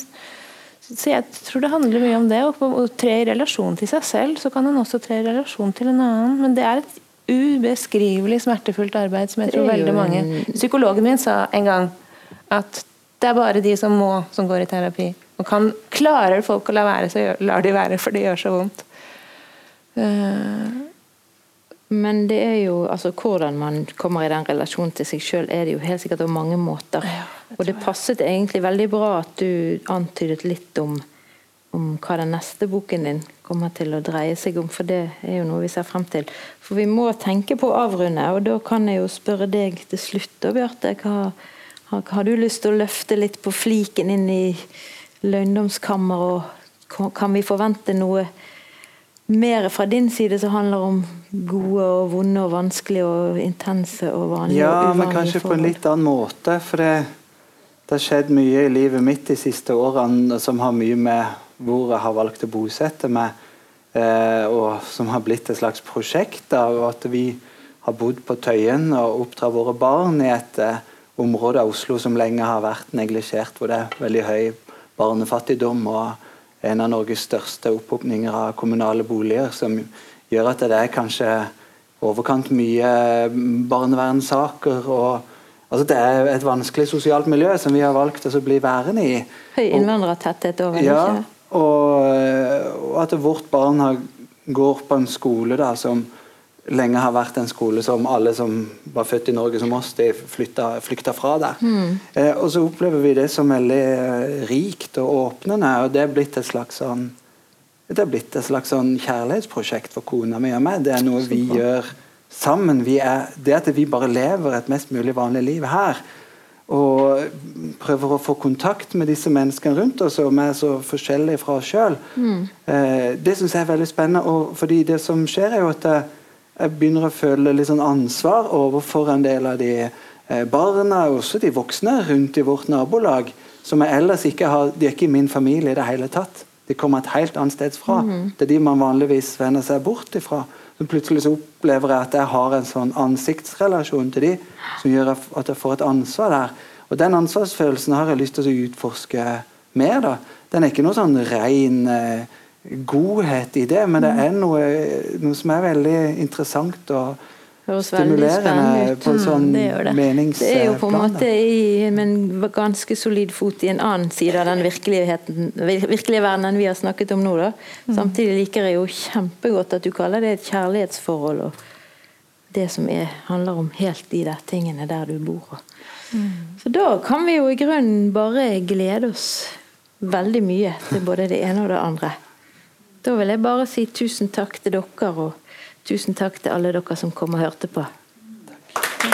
[0.80, 4.38] så Jeg tror det handler mye om det, å tre i relasjon til seg selv.
[4.40, 6.40] Så kan en også tre i relasjon til en annen.
[6.40, 6.94] Men det er et
[7.28, 11.90] ubeskrivelig smertefullt arbeid som jeg tror veldig mange Psykologen min sa en gang
[12.48, 12.84] at
[13.20, 15.14] det er bare de som må, som går i terapi.
[15.36, 18.54] Og kan, klarer folk å la være, så lar de være, for det gjør så
[18.56, 18.84] vondt.
[21.88, 25.64] Men det er jo altså hvordan man kommer i den relasjonen til seg sjøl, er
[25.64, 27.04] det jo helt sikkert på mange måter.
[27.06, 27.24] Ja,
[27.56, 30.98] og det passet egentlig veldig bra at du antydet litt om,
[31.72, 35.38] om hva den neste boken din kommer til å dreie seg om, for det er
[35.38, 36.28] jo noe vi ser frem til.
[36.60, 40.02] For vi må tenke på å avrunde, og da kan jeg jo spørre deg til
[40.02, 40.92] slutt, da, Bjarte.
[41.00, 41.32] Hva,
[41.88, 44.44] har du lyst til å løfte litt på fliken inn i
[45.24, 48.28] løgndomskammer, og kan vi forvente noe
[49.28, 54.30] mer fra din side som handler om gode og vonde og vanskelige og intense og
[54.30, 55.50] vanlige ja, og uvanlige men kanskje forhold?
[55.50, 56.54] på en litt annen måte.
[56.64, 56.94] For det,
[57.84, 61.92] det har skjedd mye i livet mitt de siste årene som har mye med hvor
[61.92, 63.36] jeg har valgt å bosette meg,
[63.98, 66.52] eh, og som har blitt et slags prosjekt.
[66.54, 67.32] av at vi
[67.84, 70.80] har bodd på Tøyen og oppdrar våre barn i et eh,
[71.18, 74.52] område av Oslo som lenge har vært neglisjert, hvor det er veldig høy
[74.96, 76.27] barnefattigdom og
[76.60, 79.76] en av Norges største opphopninger av kommunale boliger, som
[80.28, 81.30] gjør at det er kanskje
[82.04, 82.90] overkant mye
[83.70, 84.86] barnevernssaker.
[84.86, 85.34] og
[85.68, 89.18] Altså det er et vanskelig sosialt miljø som vi har valgt å bli værende i.
[89.58, 91.02] Høy innvandrertetthet over, ja,
[91.52, 92.06] og,
[92.80, 93.98] og, at vårt barn har,
[94.46, 96.06] går på en skole da, som
[96.74, 98.58] lenge har vært en skole som alle som
[98.94, 101.62] var født i Norge som oss, de flytta, flykta fra der.
[101.62, 101.94] Mm.
[102.12, 106.12] Eh, og så opplever vi det som veldig eh, rikt og åpnende, og det er
[106.12, 107.08] blitt et slags sånn
[107.88, 110.82] det er blitt et slags sånn kjærlighetsprosjekt for kona mi og meg.
[110.84, 111.86] Det er noe vi gjør
[112.28, 112.82] sammen.
[112.84, 116.02] Er, det at vi bare lever et mest mulig vanlig liv her,
[116.68, 117.30] og
[117.80, 121.70] prøver å få kontakt med disse menneskene rundt oss, som er så forskjellige fra oss
[121.70, 122.42] sjøl, mm.
[122.68, 124.24] eh, det syns jeg er veldig spennende.
[124.28, 125.96] Og fordi det som skjer, er jo at det,
[126.58, 131.20] jeg begynner å føle litt sånn ansvar overfor en del av de eh, barna, og
[131.20, 133.30] også de voksne rundt i vårt nabolag,
[133.62, 136.44] som jeg ellers ikke har De er ikke i min familie i det hele tatt.
[136.68, 138.00] De kommer et helt annet sted fra.
[138.04, 138.32] Mm.
[138.36, 140.42] Det er de man vanligvis vender seg bort ifra.
[140.78, 144.32] Så plutselig så opplever jeg at jeg har en sånn ansiktsrelasjon til de,
[144.82, 146.52] som gjør at jeg får et ansvar der.
[146.88, 149.24] Og Den ansvarsfølelsen har jeg lyst til å utforske
[149.80, 150.00] mer.
[150.00, 150.16] da.
[150.52, 154.62] Den er ikke noe sånn ren eh, godhet i det, men det er noe,
[155.22, 157.26] noe som er veldig interessant og
[157.84, 160.48] stimulerende på en sånn mm, det meningsplan.
[160.48, 164.12] Det er jo på en måte i, men en ganske solid fot i en annen
[164.14, 167.34] side av den virkelige verden enn vi har snakket om nå.
[167.40, 167.50] Da.
[167.86, 167.96] Mm.
[168.00, 171.44] Samtidig liker jeg jo kjempegodt at du kaller det et kjærlighetsforhold.
[171.50, 171.66] og
[172.48, 175.60] det som er, handler om helt de der tingene der du bor.
[176.12, 176.56] Mm.
[176.62, 179.46] Så da kan vi jo i grunnen bare glede oss
[179.98, 182.12] veldig mye til både det ene og det andre.
[183.04, 185.32] Da vil jeg bare si tusen takk til dere, og
[185.88, 187.86] tusen takk til alle dere som kom og hørte på.
[188.48, 189.07] Takk.